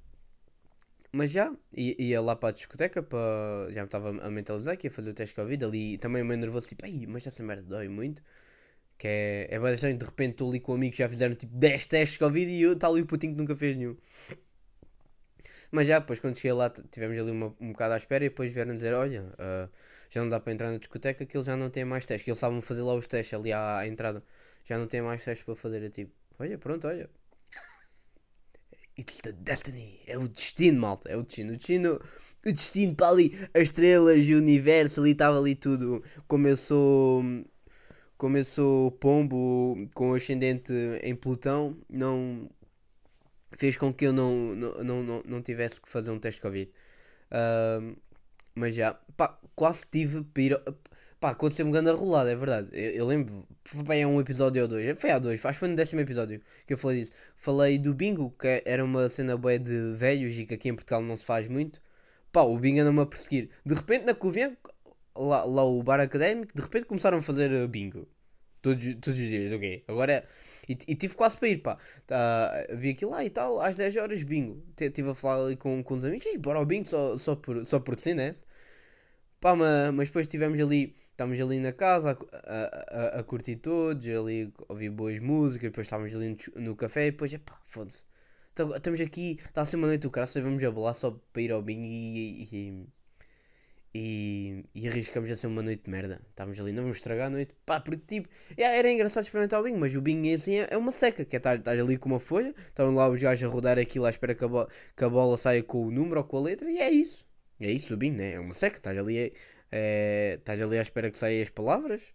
mas 1.13 1.31
já, 1.31 1.53
ia, 1.73 2.21
lá 2.21 2.35
para 2.35 2.49
a 2.49 2.53
discoteca, 2.53 3.03
para... 3.03 3.69
já 3.71 3.83
me 3.83 3.87
estava 3.87 4.11
a 4.11 4.31
mentalizar 4.31 4.77
que 4.77 4.87
ia 4.89 4.91
fazer 4.91 5.11
o 5.11 5.15
teste 5.15 5.35
Covid 5.35 5.65
ali. 5.65 5.99
Também 5.99 6.25
meio 6.25 6.41
nervoso, 6.41 6.69
tipo, 6.69 6.85
ei, 6.87 7.07
mas 7.07 7.27
essa 7.27 7.43
merda 7.43 7.63
dói 7.63 7.89
muito. 7.89 8.21
Que 8.99 9.09
é, 9.09 9.49
é 9.51 9.75
estranho, 9.75 9.99
de 9.99 10.05
repente 10.05 10.33
estou 10.33 10.49
ali 10.49 10.61
com 10.61 10.75
amigos 10.75 10.97
que 10.97 11.03
já 11.03 11.09
fizeram 11.09 11.35
tipo 11.35 11.55
10 11.57 11.87
testes 11.87 12.19
Covid 12.19 12.51
e 12.51 12.63
eu 12.63 12.73
está 12.75 12.89
ali 12.89 13.03
o 13.03 13.07
putinho 13.07 13.35
que 13.35 13.39
nunca 13.41 13.57
fez 13.57 13.77
nenhum. 13.77 13.97
Mas 15.71 15.89
já, 15.89 15.99
depois 15.99 16.21
quando 16.21 16.37
cheguei 16.37 16.53
lá, 16.53 16.71
tivemos 16.71 17.19
ali 17.19 17.33
uma, 17.33 17.55
um 17.61 17.73
bocado 17.73 17.95
à 17.95 17.97
espera 17.97 18.25
e 18.25 18.29
depois 18.29 18.53
vieram 18.53 18.75
dizer: 18.75 18.95
Olha, 18.95 19.29
ah, 19.39 19.69
já 20.09 20.21
não 20.23 20.29
dá 20.29 20.39
para 20.39 20.53
entrar 20.53 20.71
na 20.71 20.79
discoteca 20.79 21.27
que 21.27 21.37
eles 21.37 21.47
já 21.47 21.57
não 21.57 21.69
têm 21.69 21.85
mais 21.85 22.05
testes. 22.05 22.25
Que 22.25 22.31
eles 22.31 22.39
estavam 22.39 22.59
a 22.59 22.63
fazer 22.63 22.83
lá 22.83 22.95
os 22.95 23.07
testes 23.09 23.35
ali 23.39 23.53
à, 23.53 23.79
à 23.79 23.87
entrada, 23.89 24.23
já 24.65 24.79
não 24.79 24.87
têm 24.87 25.03
mais 25.03 25.25
testes 25.25 25.45
para 25.45 25.57
fazer. 25.57 25.83
Eu 25.83 25.91
tipo: 25.91 26.13
Olha, 26.39 26.59
pronto, 26.59 26.87
olha. 26.87 27.11
It's 28.97 29.21
the 29.23 29.33
destiny. 29.33 30.01
É 30.07 30.17
o 30.17 30.29
destino, 30.29 30.81
malta. 30.81 31.09
É 31.11 31.17
o 31.17 31.25
destino. 31.25 31.53
O 31.53 31.57
destino, 31.57 32.01
o 32.47 32.53
destino 32.53 32.95
para 32.95 33.09
ali, 33.09 33.33
as 33.53 33.63
estrelas, 33.65 34.29
o 34.29 34.37
universo, 34.37 35.01
ali 35.01 35.11
estava 35.11 35.39
ali 35.39 35.57
tudo. 35.57 36.05
Sou. 36.57 37.23
Sou 38.45 38.91
pombo 38.93 39.89
com 39.95 40.15
ascendente 40.15 40.73
em 41.03 41.15
Plutão, 41.15 41.77
não 41.89 42.49
fez 43.57 43.77
com 43.77 43.93
que 43.93 44.07
eu 44.07 44.13
não, 44.13 44.55
não, 44.55 44.85
não, 44.85 45.03
não, 45.03 45.23
não 45.27 45.43
tivesse 45.43 45.81
que 45.81 45.89
fazer 45.89 46.11
um 46.11 46.19
teste 46.19 46.41
Covid. 46.41 46.71
Ahm, 47.31 47.97
mas 48.55 48.75
já, 48.77 48.95
pá, 49.17 49.39
quase 49.57 49.85
tive 49.91 50.25
para 50.25 50.43
ir. 50.45 50.55
ao- 50.55 50.75
Pá, 51.21 51.31
aconteceu-me 51.31 51.73
grande 51.73 51.91
rolada, 51.93 52.31
é 52.33 52.37
verdade. 52.37 52.69
Eu, 52.73 52.93
eu 52.93 53.07
lembro, 53.07 53.47
foi 53.65 53.83
bem 53.85 54.07
um 54.07 54.21
episódio 54.21 54.63
ou 54.63 54.69
dois. 54.69 54.99
Foi 55.01 55.11
há 55.11 55.19
dois, 55.19 55.45
acho 55.47 55.55
que 55.57 55.61
foi 55.61 55.69
no 55.69 55.75
décimo 55.77 56.01
episódio 56.03 56.41
que 56.67 56.75
eu 56.75 56.79
falei 56.79 57.01
disso. 57.01 57.13
Falei 57.37 57.79
do 57.79 57.95
bingo, 57.95 58.31
que 58.39 58.63
era 58.67 58.85
uma 58.85 59.09
cena 59.09 59.37
boa 59.37 59.59
de 59.59 59.95
velhos 59.97 60.39
e 60.39 60.47
que 60.47 60.55
aqui 60.55 60.69
em 60.71 60.75
Portugal 60.77 61.03
não 61.03 61.17
se 61.17 61.25
faz 61.25 61.49
muito. 61.49 61.83
Pá, 62.33 62.43
o 62.43 62.59
bingo 62.59 62.81
anda-me 62.83 63.01
a 63.03 63.07
perseguir. 63.07 63.51
De 63.67 63.75
repente 63.75 64.05
na 64.07 64.15
Covilhã, 64.15 64.57
lá, 65.17 65.45
lá 65.45 65.65
o 65.65 65.83
bar 65.83 66.01
académico, 66.01 66.53
de 66.55 66.63
repente 66.63 66.87
começaram 66.87 67.19
a 67.19 67.23
fazer 67.23 67.51
uh, 67.53 67.69
bingo. 67.69 68.07
Todos, 68.65 68.83
todos 68.95 69.21
os 69.21 69.29
dias, 69.29 69.53
ok. 69.53 69.85
Agora. 69.87 70.25
E, 70.67 70.73
e 70.89 70.95
tive 70.95 71.15
quase 71.15 71.37
para 71.37 71.49
ir, 71.49 71.59
pá. 71.59 71.77
Tá, 72.07 72.67
vi 72.77 72.91
aquilo 72.91 73.11
lá 73.11 73.23
e 73.23 73.29
tal, 73.29 73.61
às 73.61 73.77
10 73.77 73.97
horas 73.99 74.23
bingo. 74.23 74.63
Estive 74.81 75.11
a 75.11 75.15
falar 75.15 75.45
ali 75.45 75.57
com, 75.57 75.83
com 75.85 75.95
os 75.95 76.05
amigos, 76.07 76.25
e 76.27 76.39
bora 76.39 76.59
ao 76.59 76.65
bingo 76.65 76.87
só, 76.87 77.19
só, 77.19 77.37
por, 77.37 77.67
só 77.67 77.79
por 77.79 77.99
si, 77.99 78.15
né? 78.15 78.35
Pá, 79.41 79.55
mas, 79.55 79.93
mas 79.93 80.09
depois 80.09 80.25
estivemos 80.25 80.59
ali, 80.59 80.97
estávamos 81.11 81.39
ali 81.41 81.61
na 81.61 81.73
casa 81.73 82.17
a, 82.33 83.17
a, 83.17 83.21
a, 83.21 83.23
curtir 83.23 83.57
todos, 83.57 84.09
ali 84.09 84.51
ouvir 84.69 84.89
boas 84.91 85.19
músicas, 85.19 85.71
depois 85.71 85.87
estávamos 85.87 86.15
ali 86.17 86.31
no, 86.57 86.63
no 86.63 86.77
café 86.77 87.09
e 87.09 87.11
depois, 87.11 87.33
epá, 87.35 87.61
foda-se. 87.65 88.07
Então, 88.55 88.75
Estamos 88.75 89.01
aqui, 89.03 89.39
está 89.45 89.63
a 89.63 89.67
ser 89.67 89.77
uma 89.77 89.89
noite 89.89 90.03
do 90.03 90.11
caralho, 90.11 90.43
vamos 90.43 90.65
a 90.65 90.71
bolar 90.71 90.95
só 90.95 91.11
para 91.33 91.43
ir 91.43 91.53
ao 91.53 91.61
bingo 91.61 91.85
e, 91.85 92.49
e, 92.51 92.57
e, 92.57 92.87
e 93.95 94.89
arriscamos 94.89 95.31
a 95.31 95.37
ser 95.37 95.47
uma 95.47 95.63
noite 95.63 95.85
de 95.85 95.91
merda. 95.91 96.21
Estávamos 96.31 96.59
ali, 96.61 96.73
não 96.73 96.83
vamos 96.83 96.99
estragar 96.99 97.27
a 97.29 97.31
noite. 97.31 97.55
Pá, 97.65 97.81
porque 97.81 98.05
tipo, 98.07 98.29
era 98.57 98.91
engraçado 98.91 99.25
experimentar 99.25 99.61
o 99.61 99.65
bingo, 99.65 99.79
mas 99.79 99.95
o 99.95 100.03
bingo 100.03 100.33
assim 100.35 100.57
é, 100.57 100.69
é 100.71 100.77
uma 100.77 100.93
seca, 100.93 101.25
que 101.25 101.37
é 101.37 101.39
estás 101.39 101.67
ali 101.81 101.97
com 101.99 102.09
uma 102.09 102.19
folha, 102.21 102.53
estão 102.59 102.95
lá 102.95 103.09
os 103.09 103.23
gajos 103.23 103.49
a 103.49 103.53
rodar 103.53 103.79
aquilo 103.79 104.07
à 104.07 104.11
espera 104.11 104.35
que 104.35 104.45
a, 104.45 104.49
bo- 104.49 104.69
que 104.97 105.05
a 105.05 105.09
bola 105.09 105.37
saia 105.39 105.63
com 105.63 105.87
o 105.87 105.91
número 105.91 106.19
ou 106.21 106.25
com 106.27 106.39
a 106.39 106.41
letra, 106.43 106.71
e 106.71 106.79
é 106.79 106.91
isso. 106.91 107.27
É 107.61 107.71
isso 107.71 107.95
o 107.95 107.97
bingo, 107.97 108.19
né? 108.19 108.33
É 108.35 108.41
uma 108.41 108.55
seca, 108.55 108.77
estás 108.77 108.99
ali, 108.99 109.33
é, 109.71 110.39
ali 110.47 110.79
à 110.79 110.83
espera 110.83 111.11
que 111.11 111.19
saiam 111.19 111.43
as 111.43 111.51
palavras, 111.51 112.15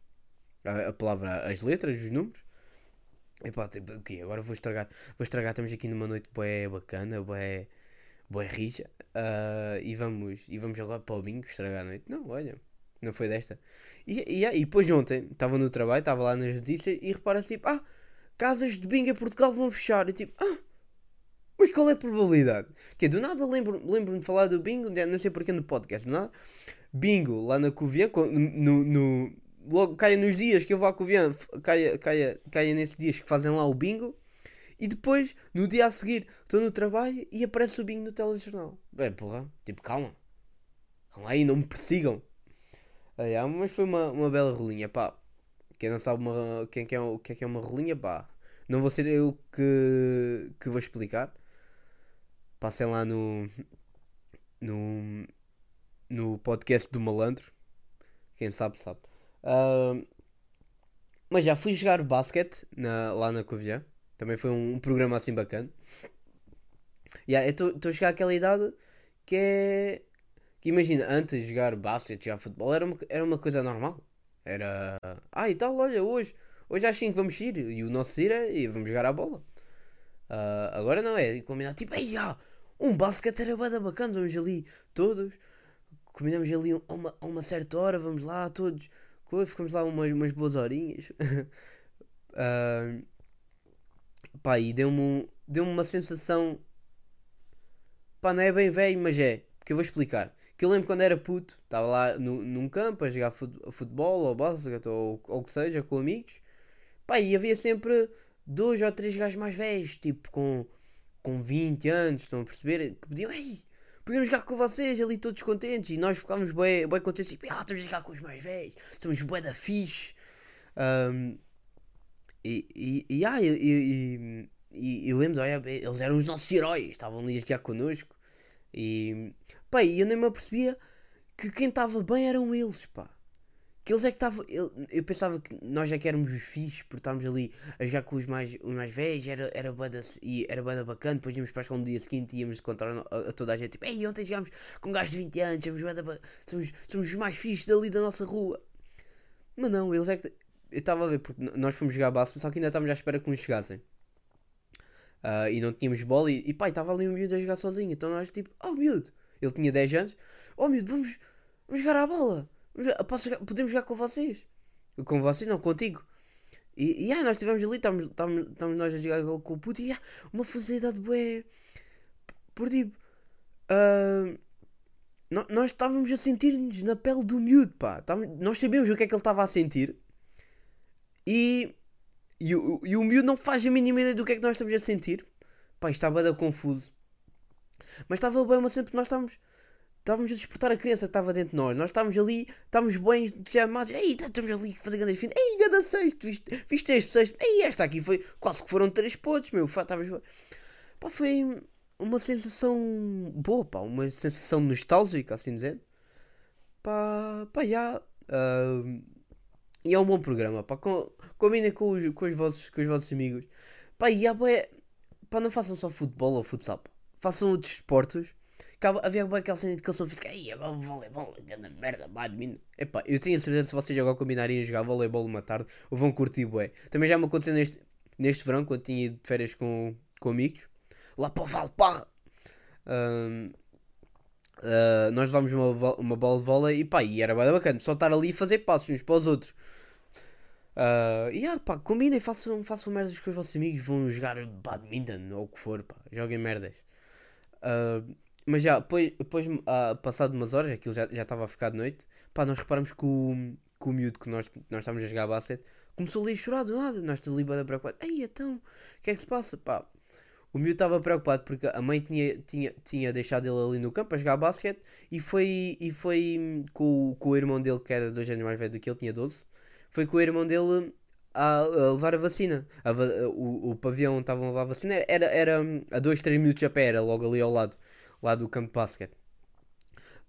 a, 0.66 0.90
a 0.90 0.94
palavra, 0.94 1.50
as 1.52 1.62
letras, 1.64 2.02
os 2.04 2.12
números. 2.12 2.42
E 3.48 3.52
pá, 3.52 3.68
tipo, 3.70 4.00
quê? 4.02 4.20
Agora 4.22 4.42
vou 4.42 4.54
estragar, 4.54 4.88
vou 5.18 5.24
estragar, 5.24 5.52
estamos 5.52 5.72
aqui 5.74 5.88
numa 5.88 6.08
noite 6.08 6.30
bué 6.34 6.68
bacana, 6.68 7.22
bué, 7.22 7.68
bué 8.30 8.48
rija, 8.48 8.90
ah, 9.16 9.78
e 9.82 9.96
vamos, 9.96 10.48
e 10.50 10.58
vamos 10.60 10.80
agora 10.80 11.00
para 11.00 11.16
o 11.16 11.22
bingo 11.22 11.46
estragar 11.46 11.82
a 11.82 11.84
noite. 11.86 12.06
Não, 12.08 12.28
olha, 12.30 12.60
não 13.02 13.12
foi 13.14 13.28
desta. 13.28 13.60
E, 14.08 14.24
e, 14.28 14.46
e 14.46 14.60
depois 14.66 14.90
ontem, 14.92 15.28
estava 15.32 15.58
no 15.58 15.70
trabalho, 15.70 16.00
estava 16.00 16.24
lá 16.24 16.36
nas 16.36 16.56
notícias, 16.56 16.98
e 17.02 17.12
repara 17.14 17.42
tipo, 17.42 17.68
ah, 17.68 17.84
casas 18.38 18.80
de 18.80 18.88
bingo 18.88 19.10
em 19.10 19.16
Portugal 19.16 19.54
vão 19.54 19.72
fechar. 19.72 20.08
E 20.10 20.14
tipo, 20.14 20.34
ah, 20.44 20.58
mas 21.58 21.72
qual 21.72 21.90
é 21.90 21.94
a 21.94 21.96
probabilidade? 21.96 22.68
Que 22.98 23.10
do 23.10 23.20
nada 23.20 23.46
lembro- 23.46 23.82
lembro-me 23.86 24.20
de 24.20 24.26
falar 24.26 24.48
do 24.48 24.62
bingo, 24.62 24.90
não 24.90 25.20
sei 25.20 25.30
porquê 25.32 25.52
no 25.52 25.64
podcast, 25.64 26.08
do 26.08 26.14
nada. 26.14 26.32
Bingo 26.94 27.46
lá 27.46 27.60
na 27.60 27.72
Covilhã, 27.72 28.08
co- 28.10 28.26
no, 28.28 28.84
no- 28.84 29.34
logo 29.70 29.96
caia 29.96 30.18
nos 30.18 30.38
dias 30.38 30.66
que 30.66 30.74
eu 30.74 30.78
vou 30.78 30.88
à 30.88 30.94
Covilhã, 30.94 31.32
caia, 31.62 31.98
caia, 31.98 32.42
caia 32.52 32.74
nesses 32.74 32.96
dias 32.96 33.20
que 33.20 33.28
fazem 33.30 33.52
lá 33.52 33.66
o 33.66 33.74
bingo. 33.74 34.16
E 34.80 34.88
depois, 34.88 35.36
no 35.54 35.68
dia 35.68 35.86
a 35.88 35.92
seguir, 35.92 36.28
estou 36.44 36.62
no 36.62 36.72
trabalho 36.72 37.28
e 37.32 37.44
aparece 37.44 37.82
o 37.82 37.84
bingo 37.84 38.06
no 38.06 38.12
telejornal. 38.12 38.78
Bem, 38.92 39.12
porra, 39.12 39.52
tipo, 39.66 39.82
calma. 39.82 40.16
Calma 41.12 41.30
aí, 41.32 41.46
não 41.46 41.56
me 41.56 41.66
persigam. 41.66 42.22
Aí, 43.18 43.36
ah, 43.36 43.48
mas 43.48 43.72
foi 43.72 43.86
uma, 43.86 44.10
uma 44.12 44.30
bela 44.30 44.52
rolinha, 44.54 44.88
pá. 44.90 45.16
Quem 45.78 45.90
não 45.90 46.00
sabe 46.00 46.22
uma, 46.24 46.68
quem 46.72 46.86
que 46.86 46.96
é, 46.96 47.00
o 47.00 47.20
que 47.20 47.34
é 47.34 47.36
que 47.36 47.44
é 47.44 47.48
uma 47.48 47.62
rolinha, 47.62 47.96
pá. 47.96 48.30
Não 48.68 48.82
vou 48.82 48.90
ser 48.90 49.06
eu 49.08 49.38
que, 49.52 50.52
que 50.60 50.70
vou 50.70 50.80
explicar. 50.80 51.34
Passem 52.60 52.88
lá 52.88 53.06
no, 53.06 53.48
no, 54.62 55.28
no 56.10 56.38
podcast 56.40 56.92
do 56.92 57.00
malandro. 57.00 57.52
Quem 58.38 58.52
sabe, 58.52 58.80
sabe. 58.82 59.00
Ah, 59.44 59.96
mas 61.30 61.46
já 61.46 61.56
fui 61.56 61.74
jogar 61.74 62.04
basquete 62.04 62.66
na- 62.76 63.14
lá 63.14 63.32
na 63.32 63.44
Covilhã. 63.44 63.84
Também 64.20 64.36
foi 64.36 64.52
um, 64.52 64.74
um 64.76 64.80
programa 64.80 65.16
assim 65.18 65.34
bacana. 65.34 65.70
Yeah, 67.28 67.48
estou 67.50 67.90
a 67.90 67.94
chegar 67.94 68.10
àquela 68.10 68.34
idade 68.34 68.74
que 69.26 69.36
é. 69.38 70.02
Que 70.62 70.70
imagina, 70.70 71.06
antes 71.10 71.42
de 71.42 71.50
jogar 71.50 71.74
basquete, 71.78 72.26
jogar 72.26 72.38
futebol, 72.40 72.74
era 72.74 72.86
uma, 72.86 72.98
era 73.10 73.24
uma 73.24 73.38
coisa 73.38 73.64
normal. 73.64 74.04
Era. 74.46 75.00
Ah, 75.32 75.50
e 75.50 75.56
tal, 75.56 75.76
olha, 75.78 76.04
hoje, 76.04 76.36
hoje 76.70 76.86
às 76.86 76.98
5 76.98 77.16
vamos 77.16 77.40
ir. 77.40 77.58
E 77.58 77.82
o 77.84 77.90
nosso 77.90 78.20
ir 78.20 78.32
é. 78.32 78.52
E 78.54 78.68
vamos 78.68 78.90
jogar 78.90 79.06
a 79.06 79.14
bola. 79.14 79.42
Ah, 80.30 80.72
agora 80.74 81.02
não 81.02 81.18
é. 81.18 81.40
Combinar 81.42 81.74
tipo, 81.74 81.96
ei, 81.96 82.12
já, 82.12 82.38
um 82.80 82.96
basquete 82.98 83.42
era 83.44 83.56
bada 83.56 83.80
bacana. 83.80 84.14
Vamos 84.16 84.36
ali 84.36 84.66
todos. 84.94 85.34
Combinamos 86.14 86.52
ali 86.52 86.72
a 86.74 86.94
uma, 86.94 87.16
uma 87.22 87.44
certa 87.44 87.78
hora. 87.80 88.00
Vamos 88.00 88.26
lá 88.26 88.50
todos. 88.50 88.90
Ficamos 89.46 89.74
lá 89.74 89.84
umas, 89.86 90.12
umas 90.12 90.32
boas 90.34 90.56
horinhas. 90.58 91.12
Ah, 92.36 93.02
pá, 94.44 94.60
e 94.60 94.74
deu-me 94.74 95.00
um- 95.00 95.28
deu-me 95.48 95.72
uma 95.72 95.84
sensação. 95.86 96.60
Pá, 98.22 98.34
não 98.34 98.42
é 98.44 98.52
bem 98.52 98.70
velho, 98.70 99.00
mas 99.00 99.18
é. 99.20 99.44
Porque 99.60 99.74
eu 99.74 99.78
vou 99.78 99.82
explicar. 99.84 100.36
Que 100.58 100.66
eu 100.66 100.70
lembro 100.70 100.88
quando 100.88 101.02
era 101.02 101.18
puto, 101.18 101.58
estava 101.64 101.88
lá 101.88 102.18
no, 102.20 102.42
num 102.44 102.68
campo 102.68 103.06
a 103.06 103.10
jogar 103.10 103.32
fut- 103.32 103.60
futebol 103.72 104.22
ou 104.26 104.36
basquete 104.36 104.88
ou 104.88 105.22
ou 105.28 105.40
o 105.40 105.44
que 105.44 105.52
seja, 105.52 105.82
com 105.84 105.98
amigos. 106.00 106.42
Pá, 107.08 107.20
e 107.20 107.36
havia 107.36 107.56
sempre 107.56 108.10
dois 108.46 108.82
ou 108.82 108.92
três 108.92 109.16
gajos 109.16 109.36
mais 109.38 109.56
velhos, 109.56 109.98
tipo 109.98 110.30
com, 110.32 110.66
com 111.24 111.42
20 111.42 111.88
anos, 111.90 112.24
estão 112.24 112.42
a 112.42 112.46
perceber? 112.46 112.96
Que 113.02 113.08
pediam, 113.08 113.32
ei, 113.32 113.64
podemos 114.06 114.28
jogar 114.30 114.44
com 114.44 114.58
vocês 114.58 115.00
ali 115.00 115.18
todos 115.18 115.42
contentes. 115.44 115.92
E 115.92 115.98
nós 115.98 116.18
ficávamos 116.18 116.52
bem, 116.52 116.88
bem 116.88 117.02
contentes, 117.02 117.32
tipo, 117.32 117.46
ah, 117.52 117.62
estamos 117.62 117.82
a 117.84 117.86
jogar 117.86 118.04
com 118.04 118.12
os 118.12 118.22
mais 118.22 118.44
velhos, 118.44 118.76
estamos 118.92 119.22
bué 119.24 119.42
da 119.42 119.54
fixe. 119.54 120.14
Ahm, 120.76 121.38
e, 122.44 122.68
e, 122.76 123.06
e, 123.10 123.26
ah, 123.26 123.42
e, 123.42 124.40
e, 124.74 125.10
e, 125.10 125.14
lembro, 125.14 125.42
olha, 125.42 125.62
eles 125.66 126.02
eram 126.02 126.18
os 126.18 126.26
nossos 126.26 126.52
heróis, 126.52 126.92
estavam 126.92 127.20
ali 127.20 127.38
a 127.38 127.40
jogar 127.40 127.60
connosco. 127.60 128.16
E, 128.74 129.34
pá, 129.72 129.84
eu 129.84 130.06
nem 130.06 130.18
me 130.18 130.28
apercebia 130.28 130.78
que 131.38 131.52
quem 131.52 131.70
estava 131.70 132.02
bem 132.04 132.30
eram 132.30 132.54
eles, 132.56 132.86
pá. 132.88 133.10
Que 133.84 133.94
eles 133.94 134.06
é 134.06 134.12
que 134.12 134.18
estavam. 134.18 134.46
Eu, 134.50 134.72
eu 134.92 135.04
pensava 135.04 135.40
que 135.40 135.58
nós 135.64 135.92
é 135.92 135.98
que 135.98 136.08
éramos 136.08 136.32
os 136.34 136.44
fixos 136.44 136.84
por 136.84 136.98
estarmos 136.98 137.26
ali 137.26 137.52
a 137.80 137.86
jogar 137.86 138.04
com 138.04 138.18
os 138.18 138.26
mais, 138.28 138.56
os 138.62 138.74
mais 138.76 138.92
velhos, 138.92 139.28
era, 139.28 139.50
era, 139.54 139.72
bué 139.74 139.90
da, 139.90 140.02
e 140.22 140.46
era 140.50 140.62
bué 140.62 140.76
da 140.76 140.84
bacana. 140.86 141.16
Depois 141.16 141.36
íamos 141.36 141.52
para 141.52 141.62
a 141.62 141.64
escola 141.64 141.80
no 141.80 141.86
dia 141.86 142.00
seguinte 142.00 142.36
e 142.36 142.42
íamos 142.42 142.60
contar 142.62 142.90
a, 142.90 143.02
a 143.30 143.32
toda 143.34 143.54
a 143.54 143.58
gente: 143.58 143.72
tipo, 143.72 143.86
Ei, 143.86 144.06
ontem 144.08 144.26
jogámos 144.26 144.50
com 144.82 144.92
gajos 144.92 145.12
de 145.12 145.18
20 145.20 145.40
anos, 145.42 145.64
somos, 145.66 145.82
bué 145.82 145.94
da 145.94 146.04
ba- 146.04 146.20
somos, 146.46 146.72
somos 146.88 147.08
os 147.08 147.16
mais 147.16 147.36
fixos 147.36 147.66
dali 147.66 147.90
da 147.90 148.02
nossa 148.02 148.26
rua. 148.26 148.62
Mas 149.56 149.72
não, 149.72 149.94
eles 149.94 150.08
é 150.10 150.18
que. 150.18 150.34
Eu 150.72 150.80
estava 150.80 151.06
a 151.06 151.08
ver, 151.08 151.20
porque 151.20 151.42
nós 151.58 151.76
fomos 151.76 151.94
jogar 151.94 152.12
basta, 152.12 152.40
só 152.40 152.50
que 152.50 152.60
ainda 152.60 152.68
estávamos 152.68 152.90
à 152.92 152.94
espera 152.94 153.20
que 153.20 153.30
uns 153.30 153.40
chegassem. 153.40 153.82
Ah, 155.24 155.50
e 155.50 155.60
não 155.60 155.74
tínhamos 155.74 156.02
bola 156.04 156.32
e, 156.32 156.44
e 156.50 156.54
pá, 156.54 156.70
estava 156.70 156.94
ali 156.94 157.08
um 157.08 157.14
miúdo 157.14 157.36
a 157.36 157.40
jogar 157.40 157.56
sozinho. 157.56 157.92
Então 157.92 158.10
nós 158.10 158.32
tipo, 158.32 158.50
oh 158.64 158.74
miúdo, 158.74 159.12
ele 159.42 159.52
tinha 159.52 159.72
10 159.72 159.94
anos, 159.96 160.18
oh 160.58 160.70
miúdo, 160.70 160.92
vamos, 160.92 161.20
vamos 161.68 161.82
jogar 161.84 161.98
à 162.04 162.08
bola. 162.08 162.50
Jogar- 162.78 163.40
podemos 163.46 163.72
jogar 163.72 163.84
com 163.84 163.96
vocês. 163.96 164.48
Com 165.06 165.22
vocês, 165.22 165.50
não, 165.50 165.60
contigo. 165.60 166.06
E, 166.78 167.08
e 167.08 167.12
ah, 167.14 167.24
nós 167.24 167.34
estivemos 167.34 167.62
ali, 167.64 167.76
estávamos, 167.78 168.12
nós 168.78 168.94
a 168.94 168.98
jogar 168.98 169.22
com 169.42 169.54
o 169.54 169.58
puto 169.60 169.82
e 169.82 169.92
ah, 169.92 170.00
uma 170.32 170.44
facilidade 170.46 171.00
bué. 171.02 171.44
Por 172.56 172.70
tipo, 172.70 172.98
nó- 175.30 175.46
nós 175.50 175.72
estávamos 175.72 176.12
a 176.12 176.18
sentir-nos 176.18 176.84
na 176.84 176.96
pele 176.96 177.24
do 177.24 177.40
miúdo, 177.40 177.74
pá. 177.74 178.04
Nós 178.40 178.60
sabíamos 178.60 178.90
o 178.90 178.96
que 178.96 179.04
é 179.04 179.08
que 179.08 179.14
ele 179.14 179.20
estava 179.20 179.44
a 179.44 179.48
sentir. 179.48 179.96
E, 181.26 181.76
e, 182.40 182.56
o- 182.56 182.82
e 182.86 182.96
o 182.98 183.04
miúdo 183.04 183.26
não 183.28 183.38
faz 183.38 183.66
a 183.66 183.72
mínima 183.72 184.02
ideia 184.02 184.16
do 184.16 184.26
que 184.26 184.34
é 184.34 184.36
que 184.36 184.42
nós 184.42 184.52
estamos 184.54 184.74
a 184.74 184.80
sentir. 184.80 185.26
Pá, 185.80 185.90
estava 185.92 186.34
confuso. 186.34 186.92
Mas 188.08 188.18
estava 188.18 188.44
bem 188.46 188.58
uma 188.58 188.70
sempre 188.70 188.96
nós 188.96 189.08
estávamos. 189.08 189.38
Estávamos 190.00 190.32
a 190.32 190.36
despertar 190.36 190.72
a 190.72 190.78
criança 190.78 191.06
que 191.06 191.10
estava 191.10 191.34
dentro 191.34 191.52
de 191.52 191.56
nós. 191.58 191.78
Nós 191.78 191.90
estávamos 191.90 192.18
ali, 192.18 192.48
estávamos 192.66 192.98
bem 192.98 193.30
chamados. 193.50 193.94
Ei, 193.94 194.16
tá, 194.16 194.26
estamos 194.28 194.52
ali 194.52 194.72
a 194.72 194.84
fazer 194.84 194.98
grande 194.98 195.16
fim. 195.16 195.28
Ei, 195.36 195.58
ganda 195.58 195.84
sexto, 195.84 196.26
viste, 196.26 196.66
viste 196.70 196.92
este 196.94 197.12
sexto. 197.12 197.38
Ei, 197.40 197.62
esta 197.64 197.84
aqui 197.84 198.02
foi. 198.02 198.24
Quase 198.40 198.64
que 198.64 198.70
foram 198.70 198.90
três 198.90 199.16
pontos, 199.16 199.52
meu. 199.52 199.68
Bem. 199.68 200.22
Pá, 201.00 201.10
foi 201.10 201.62
uma 202.00 202.20
sensação 202.20 203.32
boa, 203.36 203.66
pá. 203.66 203.80
Uma 203.82 204.10
sensação 204.10 204.60
nostálgica, 204.62 205.36
assim 205.36 205.54
dizendo. 205.56 205.82
Pá, 206.82 207.48
pá, 207.54 207.66
já. 207.66 208.02
ah, 208.30 208.84
e 209.84 209.94
é 209.94 210.00
um 210.00 210.06
bom 210.06 210.20
programa, 210.20 210.64
pá. 210.64 210.78
Com, 210.78 211.12
combinem 211.38 211.72
com 211.72 211.92
os, 211.92 212.10
com, 212.14 212.26
os 212.26 212.34
vossos, 212.36 212.70
com 212.70 212.82
os 212.82 212.88
vossos 212.88 213.12
amigos. 213.14 213.46
Pá, 213.98 214.10
e 214.10 214.26
há 214.28 214.34
bué- 214.34 214.70
Pá, 215.30 215.40
não 215.40 215.52
façam 215.52 215.76
só 215.76 215.90
futebol 215.90 216.34
ou 216.34 216.44
futsal, 216.44 216.78
pá. 216.80 216.90
Façam 217.22 217.50
outros 217.52 217.74
esportes. 217.74 218.36
Que 218.80 218.88
há- 218.88 219.00
Havia 219.04 219.26
bem 219.26 219.40
aquela 219.40 219.58
cena 219.58 219.72
de 219.74 219.78
educação 219.80 220.08
física. 220.08 220.30
Ei, 220.30 220.52
agora 220.52 220.72
voleibol, 220.74 221.36
grande 221.46 221.70
merda, 221.70 222.08
badminton. 222.08 222.60
Epá, 222.78 223.04
eu 223.06 223.20
tenho 223.20 223.38
a 223.38 223.40
certeza 223.40 223.64
que 223.64 223.70
se 223.70 223.76
vocês 223.76 224.00
agora 224.00 224.16
combinarem 224.16 224.60
a 224.62 224.64
jogar 224.64 224.84
voleibol 224.84 225.26
uma 225.26 225.42
tarde, 225.42 225.68
ou 225.92 225.98
vão 225.98 226.12
curtir 226.12 226.46
bué. 226.46 226.72
Também 226.90 227.10
já 227.10 227.18
me 227.18 227.26
aconteceu 227.26 227.54
neste, 227.54 227.80
neste 228.18 228.44
verão, 228.46 228.66
quando 228.66 228.82
tinha 228.82 229.06
ido 229.06 229.16
de 229.22 229.28
férias 229.28 229.54
com, 229.56 229.96
com 230.20 230.30
amigos. 230.30 230.68
Lá 231.18 231.30
para 231.30 231.44
o 231.44 231.46
Valparra. 231.46 232.08
Ahm, 232.86 233.52
ah, 234.64 235.12
nós 235.12 235.30
levámos 235.30 235.54
uma, 235.54 235.96
uma 235.96 236.16
bola 236.16 236.40
de 236.40 236.46
vôlei 236.46 236.80
e 236.80 236.86
pá, 236.86 237.04
e 237.04 237.22
era 237.22 237.36
bem 237.36 237.52
bacana. 237.52 237.80
Só 237.80 237.94
estar 237.94 238.12
ali 238.14 238.30
e 238.30 238.34
fazer 238.34 238.60
passos 238.60 238.90
uns 238.90 239.04
para 239.04 239.16
os 239.16 239.28
outros. 239.28 239.54
Ah, 240.76 241.30
e 241.32 241.46
ah, 241.46 241.60
pá, 241.60 241.78
combinem, 241.80 242.20
façam, 242.20 242.64
façam 242.64 242.94
merdas 242.94 243.20
com 243.20 243.30
os 243.30 243.36
vossos 243.36 243.56
amigos, 243.56 243.82
vão 243.86 244.10
jogar 244.10 244.46
badminton 244.46 245.30
ou 245.34 245.44
o 245.44 245.48
que 245.48 245.60
for, 245.60 245.84
pá, 245.84 245.96
joguem 246.12 246.38
merdas. 246.38 246.76
Ah, 247.62 248.02
mas 248.46 248.64
já, 248.64 248.80
depois, 248.80 249.12
depois 249.18 249.48
ah, 249.68 249.96
passado 250.02 250.34
umas 250.34 250.54
horas, 250.54 250.72
aquilo 250.72 250.94
já 250.96 251.06
estava 251.06 251.46
a 251.46 251.48
ficar 251.48 251.70
de 251.72 251.78
noite, 251.78 252.08
pá, 252.34 252.46
nós 252.46 252.60
reparamos 252.60 252.94
que 252.94 253.06
o, 253.06 253.56
que 253.80 253.90
o 253.90 253.94
miúdo 253.94 254.20
que 254.20 254.30
nós, 254.30 254.52
nós 254.70 254.80
estávamos 254.80 255.06
a 255.06 255.08
jogar 255.08 255.28
basquete 255.28 255.66
começou 255.96 256.24
ali 256.24 256.32
a 256.34 256.36
chorar 256.36 256.64
do 256.64 256.76
nada, 256.78 257.02
nós 257.02 257.20
estamos 257.20 257.38
ali 257.38 257.48
bem 257.48 257.66
preocupados. 257.66 258.00
Ei, 258.08 258.24
então, 258.24 258.56
o 258.56 259.02
que 259.02 259.12
é 259.12 259.16
que 259.16 259.22
se 259.22 259.28
passa? 259.28 259.58
Pá, 259.58 259.86
o 260.54 260.58
miúdo 260.58 260.74
estava 260.74 261.00
preocupado 261.00 261.44
porque 261.44 261.68
a 261.68 261.82
mãe 261.82 262.00
tinha, 262.00 262.38
tinha, 262.40 262.74
tinha 262.84 263.14
deixado 263.14 263.46
ele 263.46 263.70
ali 263.70 263.80
no 263.80 263.92
campo 263.92 264.16
a 264.16 264.18
jogar 264.18 264.38
basquete 264.38 264.82
e 265.12 265.20
foi, 265.20 265.78
e 265.80 265.92
foi 265.92 266.64
com, 266.74 267.16
com 267.20 267.30
o 267.30 267.38
irmão 267.38 267.62
dele, 267.62 267.80
que 267.80 267.94
era 267.94 268.12
dois 268.12 268.30
anos 268.30 268.44
mais 268.44 268.60
velho 268.60 268.72
do 268.72 268.80
que 268.80 268.90
ele, 268.90 268.98
tinha 269.00 269.14
12, 269.14 269.46
foi 269.92 270.06
com 270.06 270.18
o 270.18 270.22
irmão 270.22 270.46
dele 270.46 270.94
a, 271.34 271.60
a 271.60 271.92
levar 271.94 272.16
a 272.16 272.18
vacina. 272.18 272.68
A 272.84 272.92
o, 272.92 273.72
o 273.72 273.76
pavião 273.76 274.14
onde 274.14 274.22
estavam 274.22 274.46
a 274.46 274.48
levar 274.50 274.62
a 274.62 274.66
vacina 274.66 275.04
era, 275.08 275.26
era 275.26 275.62
a 275.92 276.00
2, 276.00 276.22
3 276.22 276.40
minutos 276.40 276.64
a 276.64 276.70
pé, 276.70 276.86
era 276.86 277.02
logo 277.02 277.28
ali 277.28 277.42
ao 277.42 277.52
lado, 277.52 277.78
lá 278.22 278.36
do 278.36 278.50
campo 278.50 278.68
de 278.68 278.74
basquete. 278.74 279.14